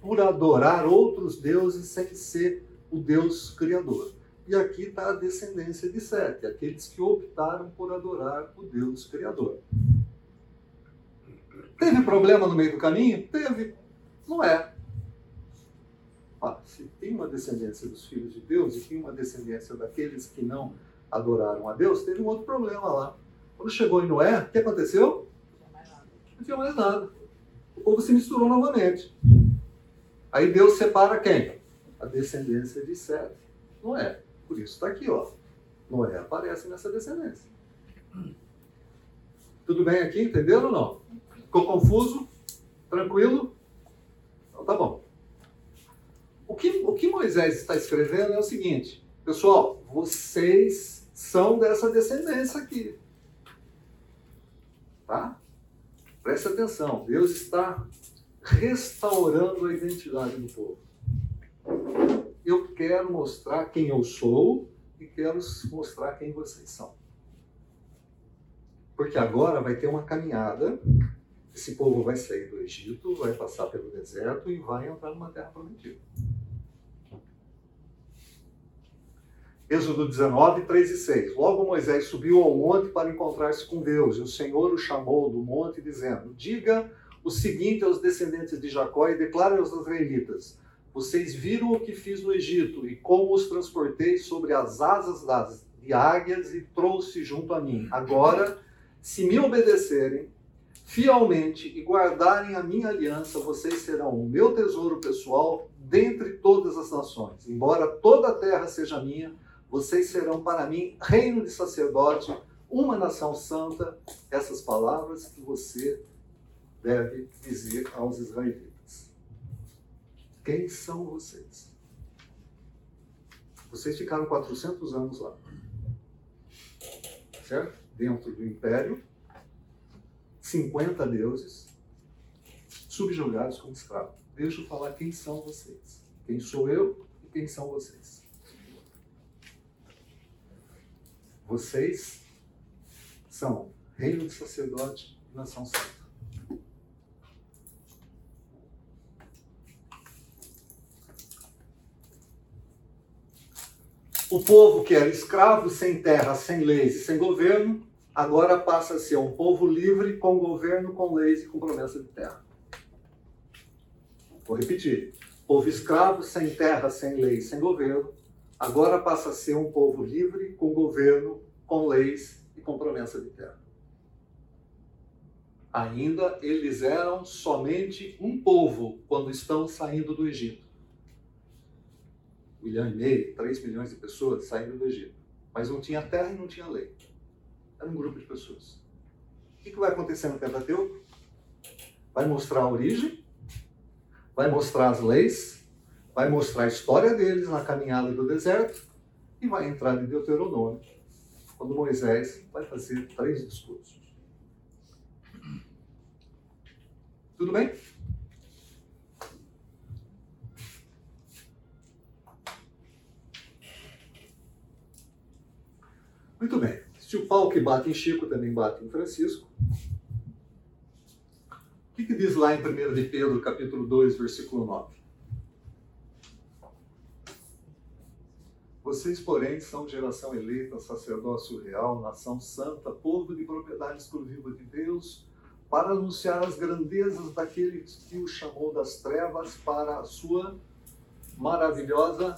[0.00, 4.12] por adorar outros deuses sem ser o Deus Criador.
[4.46, 9.58] E aqui está a descendência de Sete, aqueles que optaram por adorar o Deus Criador.
[11.78, 13.26] Teve problema no meio do caminho?
[13.28, 13.74] Teve.
[14.26, 14.74] Não é.
[16.64, 20.72] Se tem uma descendência dos filhos de Deus e tem uma descendência daqueles que não
[21.10, 23.16] adoraram a Deus, teve um outro problema lá.
[23.56, 25.28] Quando chegou em Noé, o que aconteceu?
[26.36, 27.10] Não tinha mais nada.
[27.76, 29.14] O povo se misturou novamente.
[30.32, 31.60] Aí Deus separa quem?
[31.98, 33.34] A descendência de Sete.
[33.82, 34.22] Noé.
[34.48, 35.30] Por isso está aqui, ó.
[35.90, 37.48] Noé aparece nessa descendência.
[39.66, 40.22] Tudo bem aqui?
[40.22, 41.00] Entenderam ou não?
[41.34, 42.28] Ficou confuso?
[42.88, 43.54] Tranquilo?
[44.50, 44.99] Então tá bom.
[46.50, 52.60] O que, o que Moisés está escrevendo é o seguinte: Pessoal, vocês são dessa descendência
[52.60, 52.98] aqui.
[55.06, 55.40] Tá?
[56.24, 57.04] Preste atenção.
[57.06, 57.86] Deus está
[58.42, 60.78] restaurando a identidade do povo.
[62.44, 65.38] Eu quero mostrar quem eu sou e quero
[65.70, 66.96] mostrar quem vocês são.
[68.96, 70.80] Porque agora vai ter uma caminhada.
[71.54, 75.50] Esse povo vai sair do Egito, vai passar pelo deserto e vai entrar numa terra
[75.50, 76.00] prometida.
[79.70, 81.36] Êxodo 19, 3 e 6.
[81.36, 85.38] Logo Moisés subiu ao monte para encontrar-se com Deus, e o Senhor o chamou do
[85.38, 86.90] monte, dizendo: Diga
[87.22, 90.58] o seguinte aos descendentes de Jacó e declare aos israelitas:
[90.92, 95.64] Vocês viram o que fiz no Egito e como os transportei sobre as asas das,
[95.80, 97.86] de águias e trouxe junto a mim.
[97.92, 98.58] Agora,
[99.00, 100.30] se me obedecerem
[100.84, 106.90] fielmente e guardarem a minha aliança, vocês serão o meu tesouro pessoal dentre todas as
[106.90, 107.48] nações.
[107.48, 109.32] Embora toda a terra seja minha,
[109.70, 112.36] vocês serão para mim reino de sacerdote,
[112.68, 113.96] uma nação santa.
[114.28, 116.04] Essas palavras que você
[116.82, 119.12] deve dizer aos israelitas.
[120.44, 121.70] Quem são vocês?
[123.70, 125.38] Vocês ficaram 400 anos lá.
[127.44, 127.78] Certo?
[127.94, 129.00] Dentro do império,
[130.40, 131.68] 50 deuses,
[132.88, 134.16] subjugados como escravos.
[134.34, 136.00] Deixa eu falar quem são vocês.
[136.26, 138.19] Quem sou eu e quem são vocês.
[141.50, 142.20] Vocês
[143.28, 145.84] são reino de sacerdote e nação santa.
[154.30, 157.84] O povo que era escravo, sem terra, sem leis e sem governo,
[158.14, 162.10] agora passa a ser um povo livre, com governo, com leis e com promessa de
[162.10, 162.44] terra.
[164.46, 165.16] Vou repetir.
[165.48, 168.14] Povo escravo, sem terra, sem leis, sem governo,
[168.60, 173.30] agora passa a ser um povo livre, com governo, com leis e com promessa de
[173.30, 173.58] terra.
[175.72, 180.70] Ainda eles eram somente um povo quando estão saindo do Egito
[182.60, 185.14] um milhão e meio, três milhões de pessoas saindo do Egito.
[185.52, 186.94] Mas não tinha terra e não tinha lei.
[187.80, 188.78] Era um grupo de pessoas.
[189.58, 191.00] O que, vai acontecer no Pentateuco?
[192.14, 193.24] Vai mostrar a origem,
[194.34, 195.59] vai mostrar as leis,
[196.20, 198.86] vai mostrar a história deles na caminhada do deserto
[199.40, 200.82] e vai entrar em Deuteronômio,
[201.56, 203.98] quando Moisés vai fazer três discursos.
[207.38, 207.74] Tudo bem?
[216.38, 216.82] Muito bem.
[216.98, 219.50] Se o pau que bate em Chico também bate em Francisco.
[221.50, 224.99] O que, que diz lá em 1 de Pedro, capítulo 2, versículo 9?
[228.90, 235.24] Vocês, porém, são geração eleita, sacerdócio real, nação santa, povo de propriedade exclusiva de Deus,
[235.70, 240.58] para anunciar as grandezas daquele que o chamou das trevas para a sua
[241.38, 242.34] maravilhosa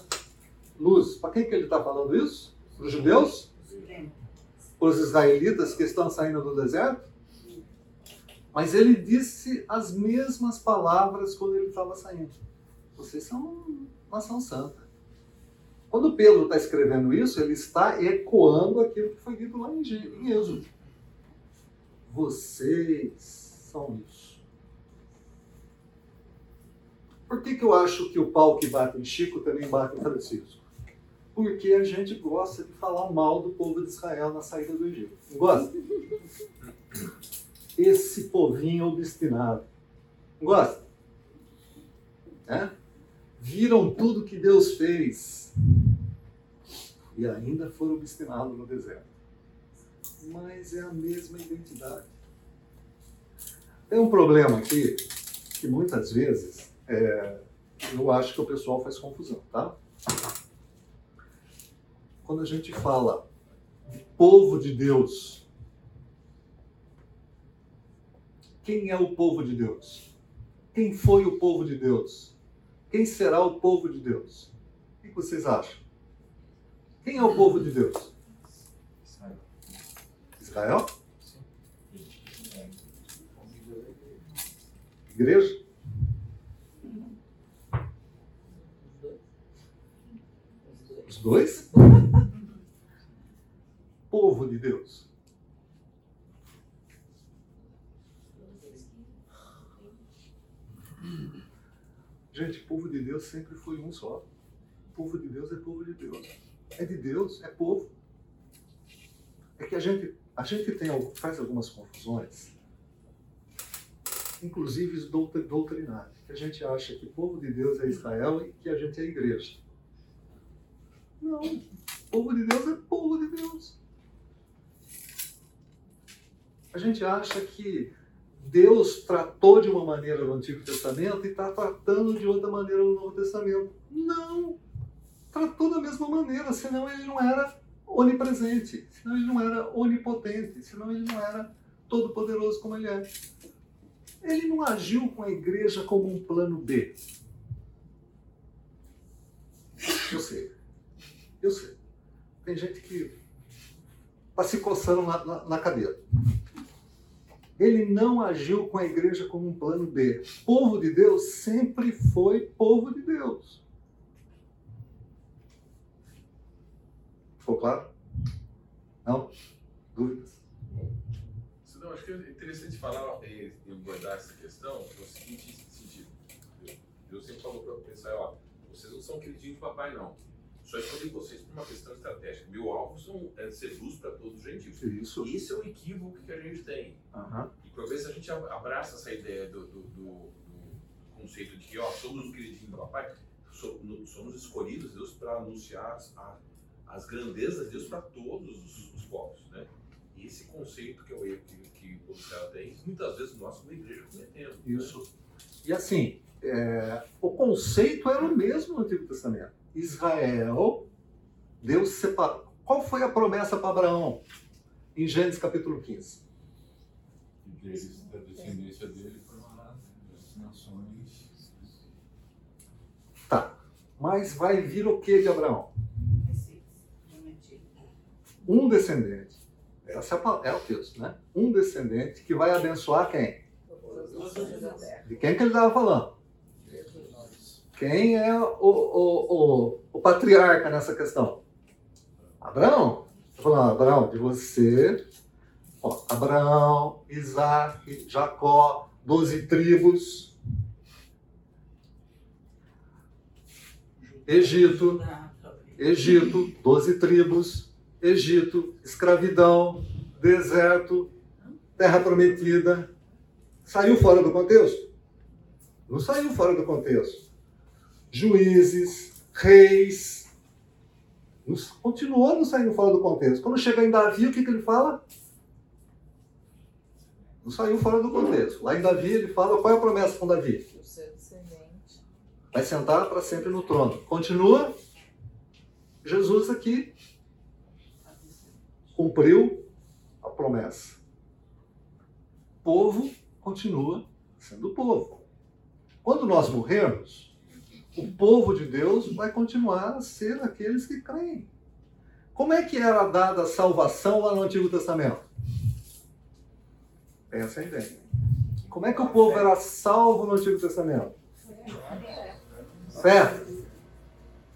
[0.78, 1.16] luz.
[1.16, 2.54] Para quem que ele está falando isso?
[2.76, 3.50] Para os judeus?
[4.78, 7.08] os israelitas que estão saindo do deserto?
[8.52, 12.34] Mas ele disse as mesmas palavras quando ele estava saindo.
[12.94, 14.81] Vocês são nação santa.
[15.92, 20.64] Quando Pedro está escrevendo isso, ele está ecoando aquilo que foi dito lá em Êxodo.
[22.10, 24.42] Vocês são isso.
[27.28, 30.00] Por que, que eu acho que o pau que bate em Chico também bate em
[30.00, 30.62] Francisco?
[31.34, 35.16] porque a gente gosta de falar mal do povo de Israel na saída do Egito.
[35.34, 35.72] Gosta?
[37.76, 39.64] Esse povinho obstinado.
[40.40, 40.82] Gosta?
[42.46, 42.68] É?
[43.42, 45.52] Viram tudo que Deus fez
[47.16, 49.04] e ainda foram obstinados no deserto.
[50.22, 52.06] Mas é a mesma identidade.
[53.90, 54.96] Tem um problema aqui
[55.60, 57.40] que muitas vezes é,
[57.92, 59.76] eu acho que o pessoal faz confusão, tá?
[62.32, 63.28] quando a gente fala
[63.90, 65.46] de povo de Deus,
[68.62, 70.16] quem é o povo de Deus?
[70.72, 72.31] Quem foi o povo de Deus?
[72.92, 74.52] Quem será o povo de Deus?
[74.98, 75.80] O que vocês acham?
[77.02, 78.12] Quem é o povo de Deus?
[79.02, 79.38] Israel.
[80.38, 80.86] Israel?
[85.14, 85.64] Igreja?
[91.08, 91.72] Os dois?
[94.10, 95.10] povo de Deus.
[102.32, 104.24] Gente, povo de Deus sempre foi um só.
[104.88, 106.26] O povo de Deus é povo de Deus.
[106.70, 107.90] é de Deus, é povo.
[109.58, 112.56] É que a gente, a gente tem, faz algumas confusões,
[114.42, 118.68] inclusive doutrinárias, que a gente acha que o povo de Deus é Israel e que
[118.68, 119.60] a gente é a igreja.
[121.20, 123.78] Não, o povo de Deus é povo de Deus.
[126.72, 127.94] A gente acha que
[128.52, 132.94] Deus tratou de uma maneira no Antigo Testamento e está tratando de outra maneira no
[132.94, 133.72] Novo Testamento.
[133.90, 134.58] Não!
[135.32, 140.90] Tratou da mesma maneira, senão ele não era onipresente, senão ele não era onipotente, senão
[140.90, 141.50] ele não era
[141.88, 143.10] todo-poderoso como ele é.
[144.22, 146.94] Ele não agiu com a igreja como um plano B.
[150.12, 150.52] Eu sei.
[151.40, 151.74] Eu sei.
[152.44, 153.18] Tem gente que
[154.28, 155.98] está se coçando na, na, na cadeira.
[157.62, 160.24] Ele não agiu com a igreja como um plano B.
[160.44, 163.62] Povo de Deus sempre foi povo de Deus.
[167.38, 167.88] Ficou claro?
[169.06, 169.30] Não?
[169.94, 170.42] Dúvidas?
[171.76, 176.08] Não, acho que é interessante falar e abordar essa questão no seguinte sentido.
[177.08, 178.34] Deus sempre falou para pensar, ó,
[178.72, 180.16] vocês não são queridinhos de papai, não.
[180.72, 182.50] Só escolhi vocês por uma questão estratégica.
[182.50, 184.82] Meu alvo são, é ser luz para todos os gentios.
[184.82, 185.26] Isso.
[185.26, 186.96] Isso é o equívoco que a gente tem.
[187.14, 187.50] Uhum.
[187.66, 190.72] E vezes a gente abraça essa ideia do, do, do, do
[191.14, 193.14] conceito de que ó, somos o queridinho do papai,
[193.52, 196.14] somos escolhidos Deus para anunciar as,
[196.86, 199.46] as grandezas de Deus para todos os, os, povos.
[199.50, 199.66] Né?
[200.16, 203.58] E esse conceito que é o erro que, que o céu tem, muitas vezes nós,
[203.58, 204.56] como igreja, cometemos.
[204.64, 204.74] Né?
[204.74, 205.00] Isso.
[205.00, 205.06] Né?
[205.66, 209.60] E assim, é, o conceito era o mesmo no Antigo Testamento.
[209.74, 210.86] Israel,
[211.62, 212.52] Deus separou.
[212.64, 214.22] Qual foi a promessa para Abraão?
[214.96, 216.22] Em Gênesis capítulo 15.
[217.46, 219.44] Deles, da descendência dele foram
[220.16, 221.50] as nações.
[223.28, 223.56] Tá.
[223.98, 225.72] Mas vai vir o que de Abraão?
[228.46, 229.40] Um descendente.
[229.86, 231.16] Essa é, é o texto, né?
[231.34, 233.42] Um descendente que vai abençoar quem?
[235.06, 236.21] De quem que ele estava falando?
[237.82, 241.42] Quem é o, o, o, o patriarca nessa questão?
[242.40, 243.08] Abraão.
[243.30, 245.04] Estou falando, Abraão, de você.
[245.82, 250.38] Ó, Abraão, Isaac, Jacó, doze tribos.
[254.28, 255.02] Egito,
[255.76, 257.68] Egito, doze tribos,
[258.00, 259.84] Egito, escravidão,
[260.20, 261.10] deserto,
[261.76, 262.94] terra prometida.
[263.64, 264.88] Saiu fora do contexto?
[265.88, 267.31] Não saiu fora do contexto
[268.12, 270.30] juízes, reis.
[271.82, 273.42] Continuou não saindo fora do contexto.
[273.42, 275.04] Quando chega em Davi, o que, que ele fala?
[277.42, 278.62] Não saiu fora do contexto.
[278.62, 280.64] Lá em Davi, ele fala qual é a promessa com Davi?
[280.80, 282.06] O seu descendente.
[282.52, 283.98] Vai sentar para sempre no trono.
[284.02, 284.72] Continua.
[286.04, 286.94] Jesus aqui
[288.96, 289.64] cumpriu
[290.22, 290.96] a promessa.
[292.60, 293.10] O povo
[293.40, 294.04] continua
[294.38, 295.22] sendo povo.
[296.02, 297.31] Quando nós morrermos,
[297.96, 301.46] o povo de Deus vai continuar a ser aqueles que creem.
[302.32, 305.20] Como é que era dada a salvação lá no Antigo Testamento?
[307.30, 308.02] Essa é a ideia.
[308.68, 311.12] Como é que o povo era salvo no Antigo Testamento?
[313.02, 313.44] Fé.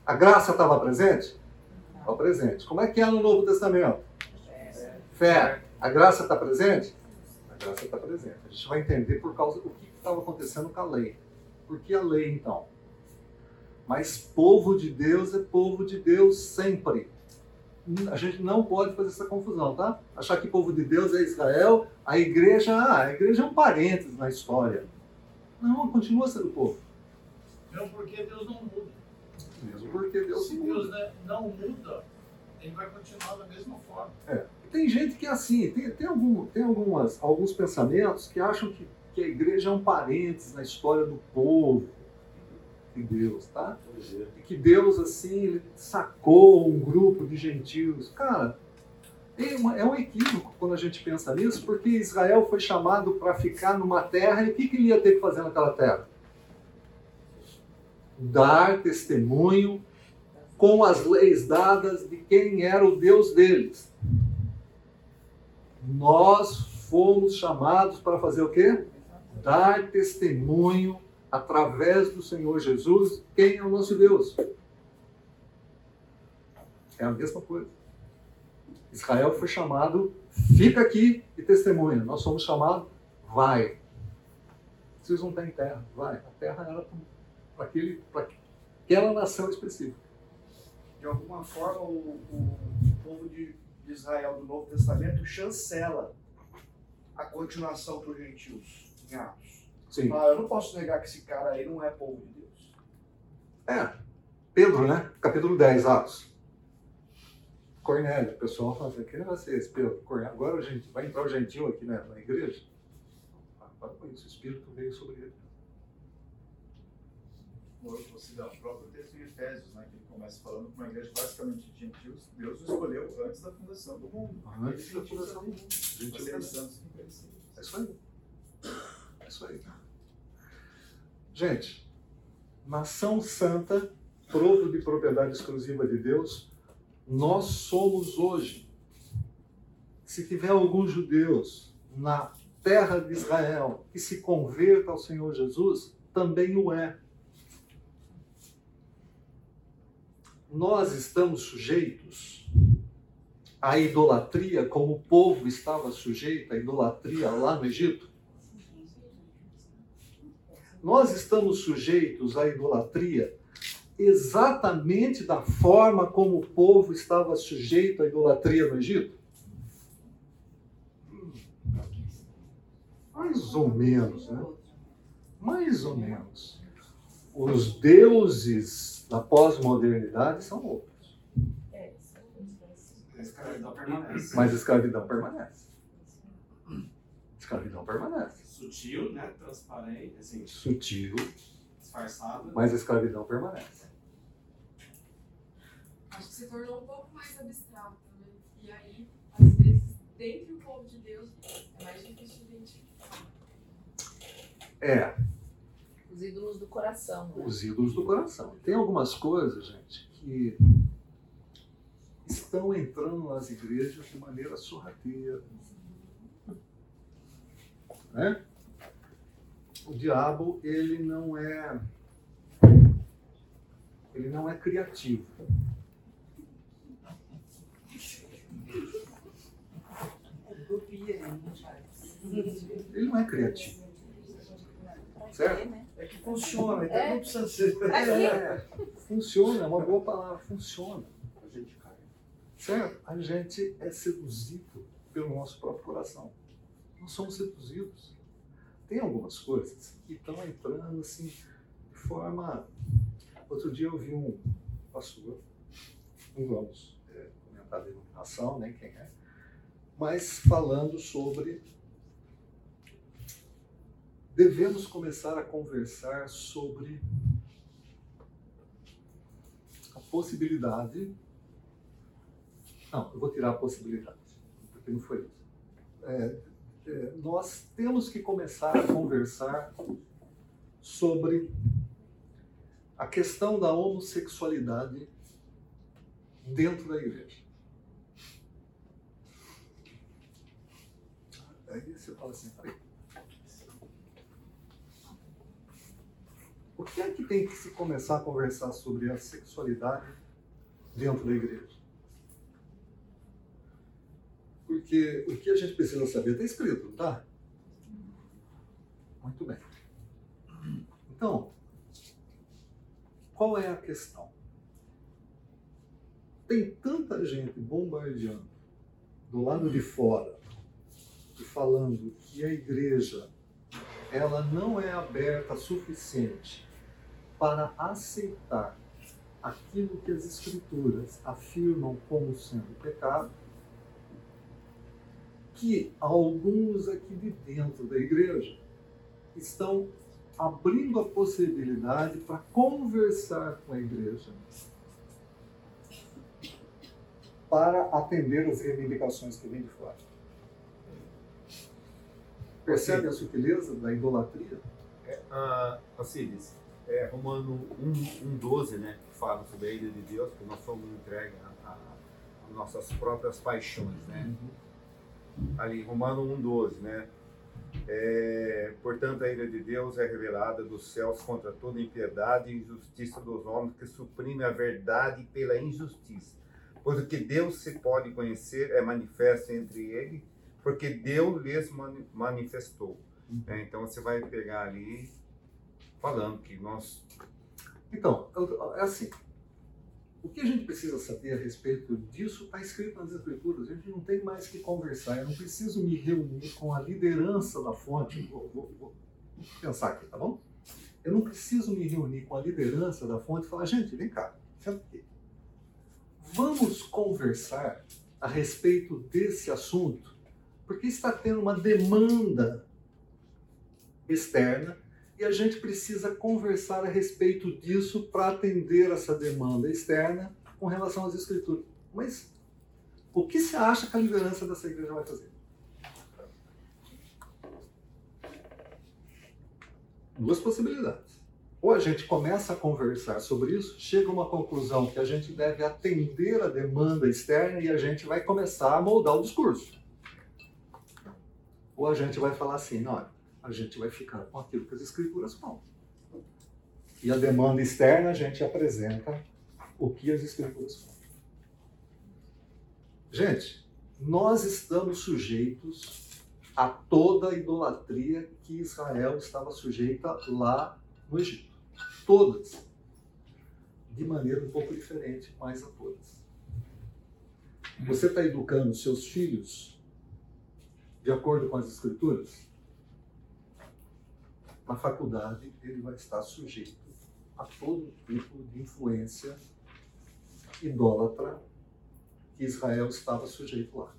[0.07, 1.39] A graça estava presente?
[1.99, 2.67] Estava presente.
[2.67, 4.01] Como é que é no Novo Testamento?
[5.13, 5.63] Fé.
[5.81, 6.95] A graça está presente?
[7.51, 8.37] A graça está presente.
[8.47, 11.19] A gente vai entender por causa do que estava acontecendo com a lei.
[11.67, 12.67] Por que a lei, então?
[13.87, 17.09] Mas povo de Deus é povo de Deus sempre.
[18.11, 20.01] A gente não pode fazer essa confusão, tá?
[20.17, 24.19] Achar que povo de Deus é Israel, a igreja, ah, a igreja é um parênteses
[24.19, 24.85] na história.
[25.63, 26.79] Não, continua sendo povo.
[27.73, 28.91] Mesmo porque Deus não muda.
[29.63, 32.05] Mesmo porque Deus Se Deus né, não muda,
[32.61, 34.11] ele vai continuar da mesma forma.
[34.27, 34.47] É.
[34.73, 38.87] Tem gente que é assim, tem, tem, algum, tem algumas, alguns pensamentos que acham que,
[39.15, 41.87] que a igreja é um parênteses na história do povo
[42.97, 43.79] de Deus, tá?
[44.39, 48.09] E que Deus, assim, sacou um grupo de gentios.
[48.11, 48.59] Cara,
[49.39, 53.79] é, é um equívoco quando a gente pensa nisso, porque Israel foi chamado para ficar
[53.79, 56.09] numa terra e o que, que ele ia ter que fazer naquela terra?
[58.19, 59.85] Dar testemunho
[60.57, 63.93] com as leis dadas de quem era o Deus deles.
[65.87, 68.85] Nós fomos chamados para fazer o quê?
[69.43, 70.99] Dar testemunho
[71.31, 74.37] através do Senhor Jesus, quem é o nosso Deus?
[76.99, 77.69] É a mesma coisa.
[78.93, 80.15] Israel foi chamado,
[80.57, 82.03] fica aqui e testemunha.
[82.03, 82.89] Nós somos chamados,
[83.35, 83.79] vai.
[85.03, 86.17] Vocês não têm terra, vai.
[86.17, 86.87] A terra era
[88.13, 88.29] para
[88.85, 89.99] aquela nação específica.
[91.01, 93.55] de alguma forma, o, o povo de
[93.87, 96.13] de Israel do Novo Testamento chancela
[97.17, 99.56] a continuação para os gentios em Atos.
[99.97, 100.13] Sim.
[100.13, 102.75] Ah, eu não posso negar que esse cara aí não é povo de Deus.
[103.67, 103.97] É.
[104.53, 105.11] Pedro, né?
[105.23, 106.31] Capítulo 10, Atos.
[107.83, 110.03] Cornélio, o pessoal fala assim, que negócio é esse, Pedro?
[110.03, 112.63] Cornélio, agora a gente vai entrar o gentil aqui né, na igreja?
[113.59, 115.33] Ah, para com isso, o Espírito veio sobre ele.
[118.13, 121.11] Você dá o próprio texto em Efésios, né, que ele começa falando que uma igreja
[121.17, 124.43] basicamente de gentios, Deus o escolheu antes da fundação do mundo.
[124.61, 125.67] Antes da fundação do mundo.
[125.71, 126.69] Gentil conheciam.
[127.57, 127.97] É isso aí.
[129.21, 129.86] É isso aí.
[131.37, 131.87] Gente,
[132.67, 133.93] nação santa,
[134.33, 136.51] povo de propriedade exclusiva de Deus,
[137.07, 138.67] nós somos hoje.
[140.03, 142.33] Se tiver alguns judeus na
[142.63, 146.99] terra de Israel que se converta ao Senhor Jesus, também o é.
[150.51, 152.51] Nós estamos sujeitos
[153.61, 158.16] à idolatria como o povo estava sujeito à idolatria lá no Egito?
[160.87, 163.37] Nós estamos sujeitos à idolatria
[163.99, 169.19] exatamente da forma como o povo estava sujeito à idolatria no Egito?
[173.13, 174.47] Mais ou menos, né?
[175.41, 176.63] Mais ou menos.
[177.35, 181.19] Os deuses da pós-modernidade são outros,
[182.01, 182.95] são outros.
[183.19, 184.37] A escravidão permanece.
[184.37, 185.67] mas a escravidão permanece.
[187.41, 188.46] Escravidão permanece.
[188.57, 189.27] Sutil, né?
[189.39, 191.15] Transparente, assim, Sutil,
[191.79, 192.51] disfarçado.
[192.55, 193.87] mas a escravidão permanece.
[196.11, 198.27] Acho que se tornou um pouco mais abstrato, né?
[198.63, 199.83] E aí, às vezes,
[200.17, 201.29] dentro do povo de Deus,
[201.79, 203.27] é mais difícil de identificar.
[204.81, 205.17] É,
[206.11, 207.45] Os ídolos do coração, né?
[207.45, 208.57] os ídolos do coração.
[208.65, 210.57] Tem algumas coisas, gente, que
[212.27, 215.43] estão entrando nas igrejas de maneira sorrateira.
[218.15, 218.43] Né?
[219.87, 221.81] O diabo, ele não é
[224.15, 225.27] ele não é criativo.
[232.93, 233.87] Ele não é criativo.
[235.33, 235.75] Certo?
[235.99, 237.11] É que funciona, então É.
[237.11, 237.77] não precisa ser.
[237.93, 238.59] É,
[239.07, 241.05] funciona, é uma boa palavra, funciona.
[241.43, 241.93] A gente cai.
[242.59, 243.01] Certo?
[243.07, 246.33] A gente é seduzido pelo nosso próprio coração.
[247.01, 248.16] Nós somos seduzidos.
[248.89, 252.67] Tem algumas coisas que estão entrando assim de forma.
[253.49, 254.39] Outro dia eu vi um
[254.93, 255.41] pastor,
[256.37, 259.11] não vamos é, comentar a denominação, nem quem é,
[259.99, 261.63] mas falando sobre
[264.35, 267.01] devemos começar a conversar sobre
[269.95, 271.17] a possibilidade.
[272.93, 274.19] Não, eu vou tirar a possibilidade,
[274.73, 275.47] porque não foi isso.
[276.03, 276.39] É,
[276.87, 279.75] é, nós temos que começar a conversar
[280.81, 281.51] sobre
[282.97, 285.09] a questão da homossexualidade
[286.47, 287.45] dentro da igreja.
[291.69, 292.75] Aí você fala assim, peraí.
[296.77, 300.13] Por que é que tem que se começar a conversar sobre a sexualidade
[300.95, 301.76] dentro da igreja?
[304.67, 307.25] Porque o que a gente precisa saber está escrito, não tá?
[309.23, 309.59] Muito bem.
[311.11, 311.53] Então,
[313.35, 314.31] qual é a questão?
[316.49, 318.47] Tem tanta gente bombardeando
[319.31, 320.39] do lado de fora
[321.39, 323.29] e falando que a igreja
[324.13, 326.67] ela não é aberta suficiente
[327.39, 328.79] para aceitar
[329.43, 333.31] aquilo que as escrituras afirmam como sendo pecado,
[335.57, 338.57] que alguns aqui de dentro da igreja
[339.35, 339.89] estão
[340.39, 344.31] abrindo a possibilidade para conversar com a igreja
[347.49, 349.97] para atender as reivindicações que vêm de fora.
[352.65, 354.61] Percebe a sutileza da idolatria?
[355.07, 355.79] É, ah,
[356.89, 360.59] é, Romano 1, 1, 12, né, que fala sobre a ira de Deus, que nós
[360.65, 361.77] somos entregues a
[362.57, 364.35] nossas próprias paixões, né?
[365.59, 367.07] Ali, Romano 1, 12, né?
[367.89, 373.21] É, portanto, a ira de Deus é revelada dos céus contra toda impiedade e injustiça
[373.21, 376.35] dos homens que suprime a verdade pela injustiça.
[376.83, 380.25] Pois o que Deus se pode conhecer é manifesto entre ele,
[380.63, 382.97] porque Deus lhes mani- manifestou.
[383.47, 385.11] É, então você vai pegar ali
[386.01, 387.05] falando que nós
[387.93, 388.29] Então,
[388.77, 389.11] é assim.
[390.27, 393.71] O que a gente precisa saber a respeito disso está escrito nas Escrituras.
[393.71, 395.19] A gente não tem mais que conversar.
[395.19, 398.23] Eu não preciso me reunir com a liderança da fonte.
[398.23, 398.95] Vou, vou, vou
[399.61, 400.43] pensar aqui, tá bom?
[401.05, 404.37] Eu não preciso me reunir com a liderança da fonte e falar, gente, vem cá.
[406.35, 407.87] Vamos conversar
[408.21, 410.17] a respeito desse assunto,
[410.67, 412.67] porque está tendo uma demanda
[414.09, 414.77] externa
[415.19, 421.07] e a gente precisa conversar a respeito disso para atender essa demanda externa com relação
[421.07, 421.65] às escrituras.
[421.95, 422.31] Mas
[423.15, 425.31] o que você acha que a liderança dessa igreja vai fazer?
[430.19, 431.17] Duas possibilidades.
[431.63, 435.33] Ou a gente começa a conversar sobre isso, chega a uma conclusão que a gente
[435.33, 439.73] deve atender a demanda externa e a gente vai começar a moldar o discurso.
[441.75, 443.09] Ou a gente vai falar assim, olha,
[443.47, 445.63] a gente vai ficar com aquilo que as escrituras falam.
[447.03, 449.25] E a demanda externa a gente apresenta
[449.79, 450.97] o que as escrituras falam.
[453.13, 453.65] Gente,
[454.01, 456.21] nós estamos sujeitos
[456.57, 460.79] a toda a idolatria que Israel estava sujeita lá
[461.09, 461.55] no Egito.
[462.05, 462.67] Todas.
[463.93, 466.21] De maneira um pouco diferente, mas a todas.
[467.87, 469.81] Você está educando seus filhos
[471.03, 472.46] de acordo com as escrituras?
[474.67, 476.77] Na faculdade ele vai estar sujeito
[477.37, 479.37] a todo tipo de influência
[480.63, 481.41] idólatra
[482.37, 483.95] que Israel estava sujeito lá.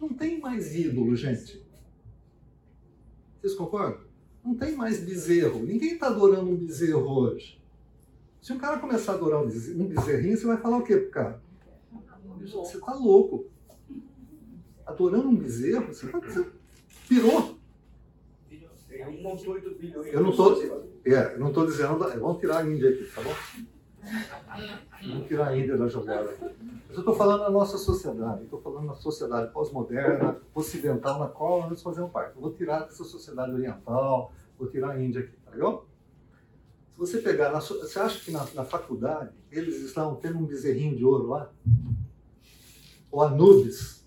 [0.00, 1.64] Não tem mais ídolo, gente.
[3.40, 4.00] Vocês concordam?
[4.44, 5.64] Não tem mais bezerro.
[5.64, 7.60] Ninguém está adorando um bezerro hoje.
[8.40, 9.46] Se um cara começar a adorar um
[9.86, 11.42] bezerrinho, você vai falar o quê pro cara?
[12.40, 13.46] Você está louco.
[14.84, 16.50] Adorando um bezerro, você, tá, você
[17.08, 17.56] pirou.
[20.12, 20.56] Eu não estou
[21.04, 21.98] é, não dizendo.
[21.98, 23.34] Vamos tirar a Índia aqui, tá bom?
[25.08, 26.36] Vamos tirar a Índia da jogada.
[26.40, 28.44] Mas eu estou falando da nossa sociedade.
[28.44, 32.36] Estou falando da sociedade pós-moderna, ocidental, na qual nós fazemos parte.
[32.36, 35.86] Eu vou tirar essa sociedade oriental, vou tirar a Índia aqui, tá legal?
[36.92, 40.96] Se você pegar, na, você acha que na, na faculdade eles estão tendo um bezerrinho
[40.96, 41.50] de ouro lá?
[43.10, 44.06] Ou Anubis?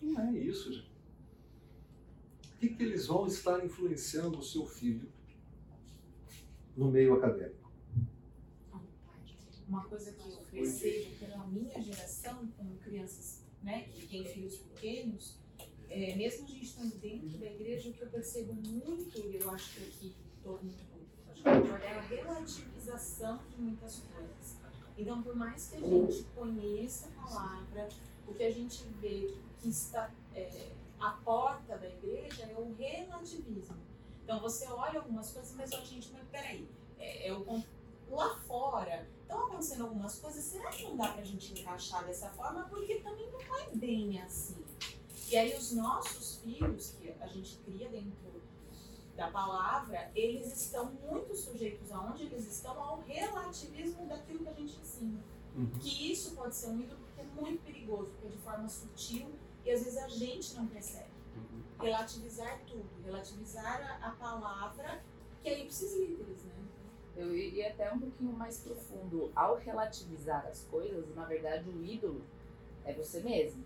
[0.00, 0.85] Não é isso, gente
[2.68, 5.08] que, que eles vão estar influenciando o seu filho
[6.76, 7.70] no meio acadêmico?
[9.68, 15.38] Uma coisa que eu percebo pela minha geração, como crianças né, que têm filhos pequenos,
[15.88, 19.50] é, mesmo a gente estando dentro da igreja, o que eu percebo muito, e eu
[19.50, 20.96] acho que aqui todo mundo
[21.44, 24.56] é a relativização de muitas coisas.
[24.98, 27.88] Então, por mais que a gente conheça a palavra,
[28.26, 33.76] o que a gente vê que está é, a porta da igreja é o relativismo.
[34.24, 36.68] Então você olha algumas coisas, mas a gente, mas peraí,
[36.98, 37.62] é, é o,
[38.10, 42.30] lá fora estão acontecendo algumas coisas, será que não dá para a gente encaixar dessa
[42.30, 42.64] forma?
[42.68, 44.56] Porque também não é bem assim.
[45.28, 48.42] E aí os nossos filhos, que a gente cria dentro
[49.16, 54.78] da palavra, eles estão muito sujeitos aonde eles estão ao relativismo daquilo que a gente
[54.78, 55.20] ensina.
[55.56, 55.70] Uhum.
[55.80, 59.32] Que isso pode ser um ídolo porque é muito perigoso, porque de forma sutil
[59.66, 61.10] e às vezes a gente não percebe.
[61.34, 61.62] Uhum.
[61.80, 65.02] Relativizar tudo, relativizar a, a palavra,
[65.42, 66.54] que é ipsis literis, né?
[67.16, 69.32] Eu iria até um pouquinho mais profundo.
[69.34, 72.22] Ao relativizar as coisas, na verdade, o ídolo
[72.84, 73.64] é você mesmo.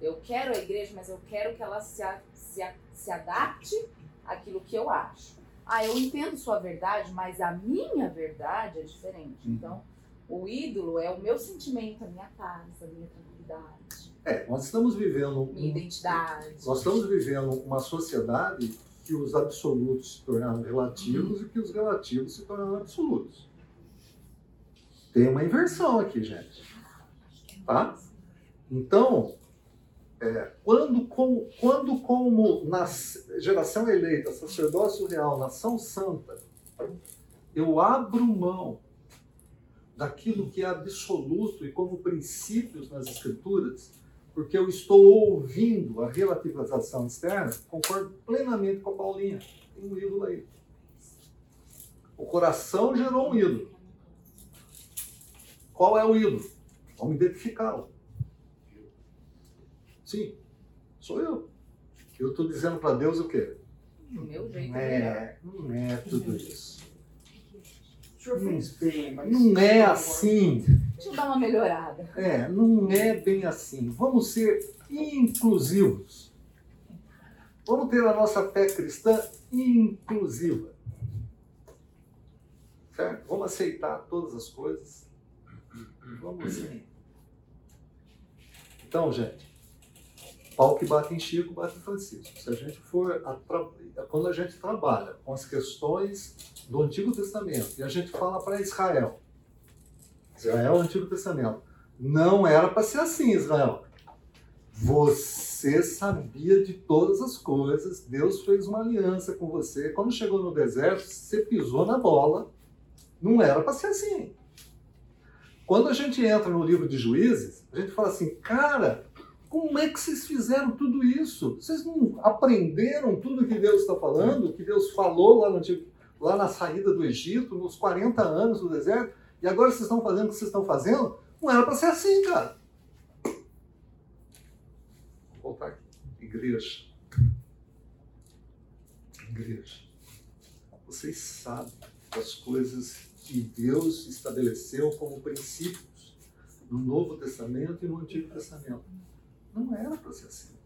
[0.00, 3.76] Eu quero a igreja, mas eu quero que ela se, a, se, a, se adapte
[4.24, 5.38] àquilo que eu acho.
[5.64, 9.46] Ah, eu entendo sua verdade, mas a minha verdade é diferente.
[9.46, 9.54] Uhum.
[9.54, 9.84] Então,
[10.28, 13.79] o ídolo é o meu sentimento, a minha paz, a minha tranquilidade.
[14.24, 15.52] É, nós estamos vivendo.
[15.56, 16.54] Identidade.
[16.64, 22.36] Nós estamos vivendo uma sociedade que os absolutos se tornaram relativos e que os relativos
[22.36, 23.48] se tornaram absolutos.
[25.12, 26.62] Tem uma inversão aqui, gente.
[27.66, 27.96] Tá?
[28.70, 29.34] Então,
[30.20, 36.36] é, quando, com, quando como nas, geração eleita, sacerdócio real, nação santa,
[37.54, 38.78] eu abro mão
[39.96, 43.99] daquilo que é absoluto e como princípios nas escrituras,
[44.40, 49.38] porque eu estou ouvindo a relativização externa, concordo plenamente com a Paulinha.
[49.74, 50.46] Tem um ídolo aí.
[52.16, 53.70] O coração gerou um ídolo.
[55.74, 56.42] Qual é o ídolo?
[56.98, 57.90] Vamos identificá-lo.
[60.06, 60.34] Sim,
[60.98, 61.50] sou eu.
[62.18, 63.58] Eu estou dizendo para Deus o quê?
[64.10, 66.80] O meu jeito não é, não é tudo isso.
[68.18, 69.30] O senhor fez bem, mas.
[69.30, 70.64] Não é assim.
[71.00, 72.10] Deixa eu dar uma melhorada.
[72.14, 73.88] É, não é bem assim.
[73.88, 74.60] Vamos ser
[74.90, 76.30] inclusivos.
[77.66, 79.18] Vamos ter a nossa fé cristã
[79.50, 80.74] inclusiva.
[82.94, 83.26] Certo?
[83.26, 85.08] Vamos aceitar todas as coisas.
[86.20, 86.82] Vamos assim.
[88.86, 89.48] Então, gente,
[90.54, 92.38] pau que bate em Chico, bate em Francisco.
[92.38, 93.26] Se a gente for.
[93.26, 93.66] A tra...
[94.10, 96.36] Quando a gente trabalha com as questões
[96.68, 99.18] do Antigo Testamento e a gente fala para Israel,
[100.48, 101.62] Israel é Antigo Testamento,
[101.98, 103.84] não era para ser assim, Israel.
[104.72, 109.90] Você sabia de todas as coisas, Deus fez uma aliança com você.
[109.90, 112.50] Quando chegou no deserto, você pisou na bola.
[113.20, 114.32] Não era para ser assim.
[115.66, 119.06] Quando a gente entra no livro de Juízes, a gente fala assim, cara,
[119.50, 121.56] como é que vocês fizeram tudo isso?
[121.56, 125.60] Vocês não aprenderam tudo que Deus está falando, que Deus falou lá, no,
[126.20, 130.26] lá na saída do Egito, nos 40 anos do deserto, e agora vocês estão fazendo
[130.26, 131.18] o que vocês estão fazendo?
[131.40, 132.60] Não era para ser assim, cara.
[135.32, 135.82] Vou voltar aqui.
[136.20, 136.86] Igreja.
[139.28, 139.80] Igreja.
[140.86, 141.72] Vocês sabem
[142.14, 146.16] das coisas que Deus estabeleceu como princípios
[146.70, 148.84] no Novo Testamento e no Antigo Testamento.
[149.54, 150.56] Não era para ser assim.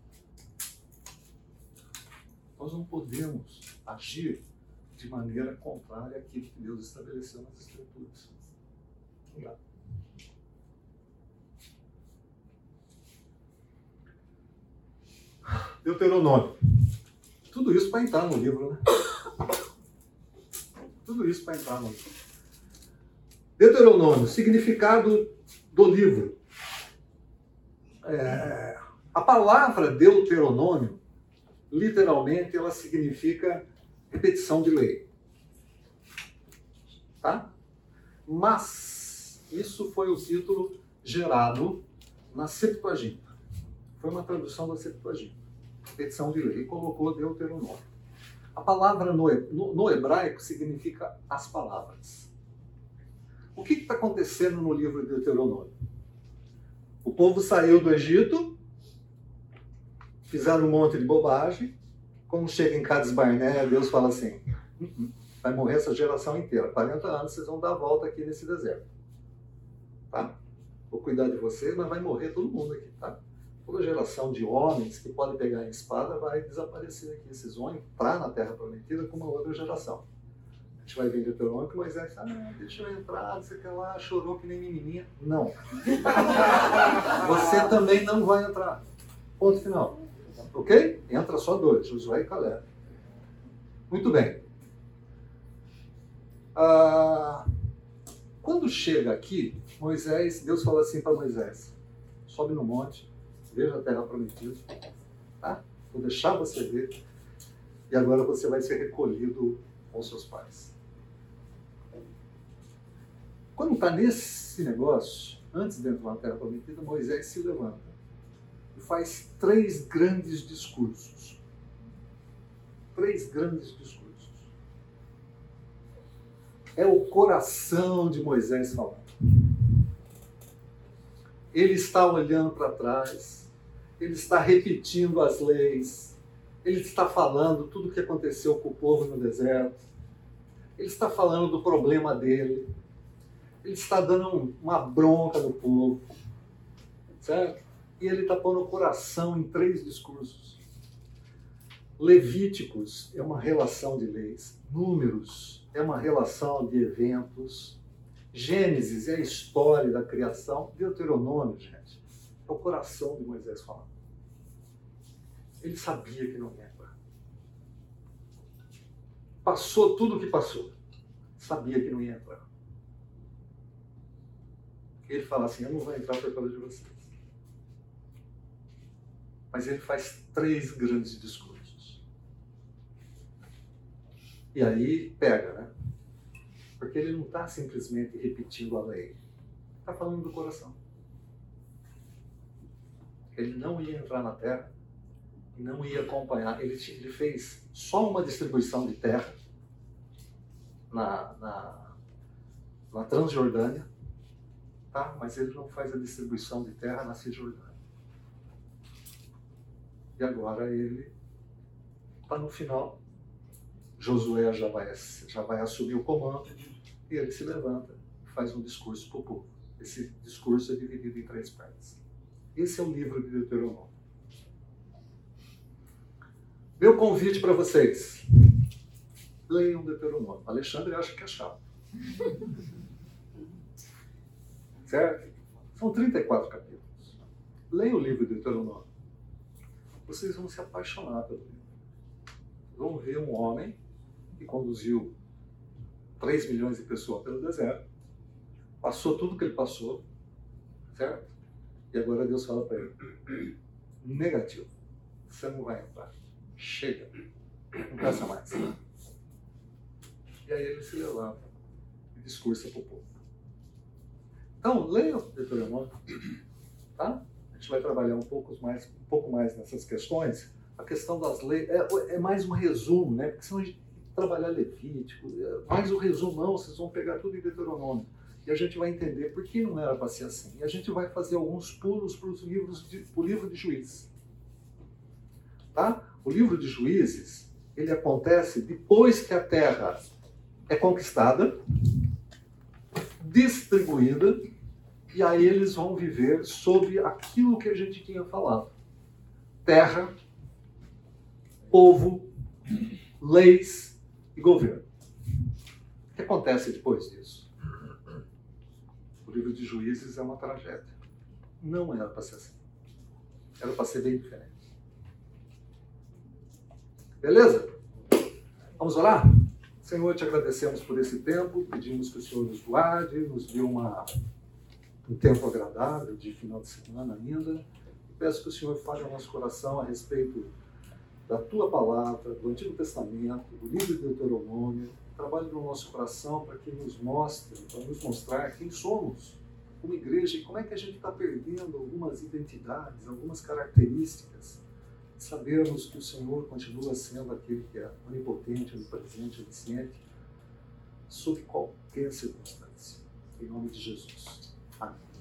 [2.59, 4.43] Nós não podemos agir
[4.97, 8.34] de maneira contrária àquilo que Deus estabeleceu nas Escrituras.
[15.85, 16.57] Deuteronômio.
[17.53, 18.79] Tudo isso para entrar no livro, né?
[21.05, 22.11] Tudo isso para entrar no livro.
[23.59, 25.31] Deuteronômio, significado
[25.73, 26.39] do livro.
[28.07, 28.79] É,
[29.13, 30.99] a palavra Deuteronômio,
[31.71, 33.67] literalmente, ela significa
[34.11, 35.07] repetição de lei.
[37.21, 37.53] Tá?
[38.27, 38.94] Mas
[39.61, 41.85] isso foi o título gerado
[42.35, 43.33] na Septuaginta.
[43.99, 45.37] Foi uma tradução da Septuaginta.
[45.85, 46.63] Repetição de lei.
[46.63, 47.79] E colocou Deuteronômio.
[48.55, 52.31] A palavra no, no, no hebraico significa as palavras.
[53.57, 55.73] O que está acontecendo no livro de Deuteronômio?
[57.05, 58.59] O povo saiu do Egito,
[60.23, 61.77] fizeram um monte de bobagem.
[62.27, 64.41] Quando chega em Cades Barnea, Deus fala assim:
[64.81, 65.09] uh-uh,
[65.43, 66.69] vai morrer essa geração inteira.
[66.69, 68.94] 40 anos vocês vão dar a volta aqui nesse deserto.
[70.15, 70.33] Tá?
[70.93, 73.19] Vou cuidar de vocês, mas vai morrer todo mundo aqui, tá?
[73.67, 77.35] Toda geração de homens que pode pegar a espada vai desaparecer aqui.
[77.35, 80.05] Vocês vão entrar na Terra Prometida com uma outra geração.
[80.77, 83.99] A gente vai ver em Deuteronômio que Moisés, ah, deixa eu entrar, você quer lá,
[83.99, 85.05] chorou que nem menininha.
[85.21, 85.53] Não.
[87.27, 88.85] Você também não vai entrar.
[89.37, 89.99] Ponto final.
[90.53, 91.03] Ok?
[91.11, 92.63] Entra só dois, Josué e Caleb.
[93.91, 94.41] Muito bem.
[96.55, 97.47] Ah,
[98.45, 101.73] quando chega aqui, Moisés, Deus fala assim para Moisés:
[102.27, 103.09] sobe no monte,
[103.53, 104.55] veja a terra prometida,
[105.41, 105.63] tá?
[105.93, 107.05] Vou deixar você ver,
[107.91, 109.59] e agora você vai ser recolhido
[109.93, 110.73] com seus pais.
[113.55, 117.79] Quando está nesse negócio, antes de entrar na terra prometida, Moisés se levanta
[118.77, 121.41] e faz três grandes discursos.
[122.97, 124.05] Três grandes discursos.
[126.77, 129.04] É o coração de Moisés falando.
[131.55, 133.49] Ele está olhando para trás,
[134.01, 136.17] ele está repetindo as leis,
[136.65, 139.85] ele está falando tudo o que aconteceu com o povo no deserto,
[140.77, 142.69] ele está falando do problema dele,
[143.65, 146.01] ele está dando uma bronca no povo,
[147.21, 147.63] certo?
[148.01, 150.59] E ele está pondo o coração em três discursos.
[151.99, 157.79] Levíticos é uma relação de leis, Números é uma relação de eventos,
[158.37, 162.03] Gênesis é a história da criação, Deuteronômio, gente,
[162.49, 163.95] é o coração de Moisés falando.
[165.63, 166.99] Ele sabia que não ia entrar.
[169.45, 170.73] Passou tudo o que passou.
[171.37, 172.45] Sabia que não ia entrar.
[175.09, 177.13] Ele fala assim: Eu não vou entrar por causa de vocês.
[179.53, 182.05] Mas ele faz três grandes discursos.
[184.57, 185.74] E aí pega, né?
[186.85, 189.17] Porque ele não está simplesmente repetindo a lei.
[189.81, 190.75] Está falando do coração.
[193.37, 194.71] Ele não ia entrar na terra
[195.57, 196.61] e não ia acompanhar.
[196.63, 199.35] Ele, ele fez só uma distribuição de terra
[200.93, 201.97] na, na,
[202.93, 203.87] na Transjordânia,
[204.93, 205.17] tá?
[205.19, 207.75] mas ele não faz a distribuição de terra na Cisjordânia.
[210.19, 211.11] E agora ele
[212.23, 213.01] está no final.
[214.05, 216.47] Josué já vai, já vai assumir o comando
[217.11, 219.47] e ele se levanta e faz um discurso para o povo.
[219.81, 221.99] Esse discurso é dividido em três partes.
[222.55, 223.89] Esse é o livro de Deuteronômio.
[226.79, 228.27] Meu convite para vocês:
[229.49, 230.43] leiam Deuteronômio.
[230.45, 231.63] Alexandre acha que é chato.
[234.85, 235.33] Certo?
[235.77, 236.85] São 34 capítulos.
[237.73, 238.85] Leia o livro de Deuteronômio.
[240.07, 241.55] Vocês vão se apaixonar pelo livro.
[242.77, 243.75] Vão ver um homem
[244.35, 245.15] que conduziu
[246.21, 247.87] 3 milhões de pessoas pelo deserto,
[248.81, 250.05] passou tudo que ele passou,
[250.97, 251.27] certo?
[251.93, 253.57] E agora Deus fala para ele:
[254.05, 254.67] negativo,
[255.31, 256.15] você não vai entrar.
[256.57, 257.09] Chega,
[257.73, 258.51] não peça mais.
[260.47, 261.49] E aí ele se levanta
[262.17, 263.05] e discursa para o povo.
[264.59, 265.91] Então, leia o Deuteronômio,
[266.97, 267.23] tá?
[267.53, 270.53] A gente vai trabalhar um pouco mais, um pouco mais nessas questões.
[270.77, 273.29] A questão das leis é, é mais um resumo, né?
[273.29, 273.84] Porque senão a gente
[274.15, 278.07] trabalhar Levítico, é mais o um resumão, vocês vão pegar tudo em Deuteronômio.
[278.47, 280.59] E a gente vai entender por que não era para ser assim.
[280.59, 284.11] E a gente vai fazer alguns pulos para o livro de Juízes.
[285.73, 286.07] Tá?
[286.25, 289.99] O livro de Juízes, ele acontece depois que a terra
[290.69, 291.59] é conquistada,
[293.25, 294.41] distribuída,
[295.15, 298.71] e aí eles vão viver sob aquilo que a gente tinha falado:
[299.65, 300.13] terra,
[301.71, 302.29] povo,
[303.21, 303.94] leis
[304.37, 304.83] e governo.
[306.13, 307.53] O que acontece depois disso?
[309.27, 310.95] O livro de Juízes é uma tragédia.
[311.63, 312.55] Não era para ser assim.
[313.61, 314.53] Era para ser bem diferente.
[317.21, 317.69] Beleza?
[318.79, 319.25] Vamos orar?
[319.81, 324.05] Senhor, te agradecemos por esse tempo, pedimos que o Senhor nos guarde, nos dê uma,
[325.09, 327.65] um tempo agradável de final de semana ainda.
[328.19, 330.47] Peço que o Senhor fale ao nosso coração a respeito
[331.29, 334.91] da tua palavra, do Antigo Testamento, do livro de Deuteronômio.
[335.17, 339.39] Trabalhe no nosso coração para que nos mostre, para nos mostrar quem somos
[339.81, 344.59] como igreja e como é que a gente está perdendo algumas identidades, algumas características
[345.19, 350.03] sabermos que o Senhor continua sendo aquele que é onipotente, onipresente, onisciente,
[351.09, 353.01] sob qualquer circunstância.
[353.41, 354.55] Em nome de Jesus.
[354.81, 355.14] Amém.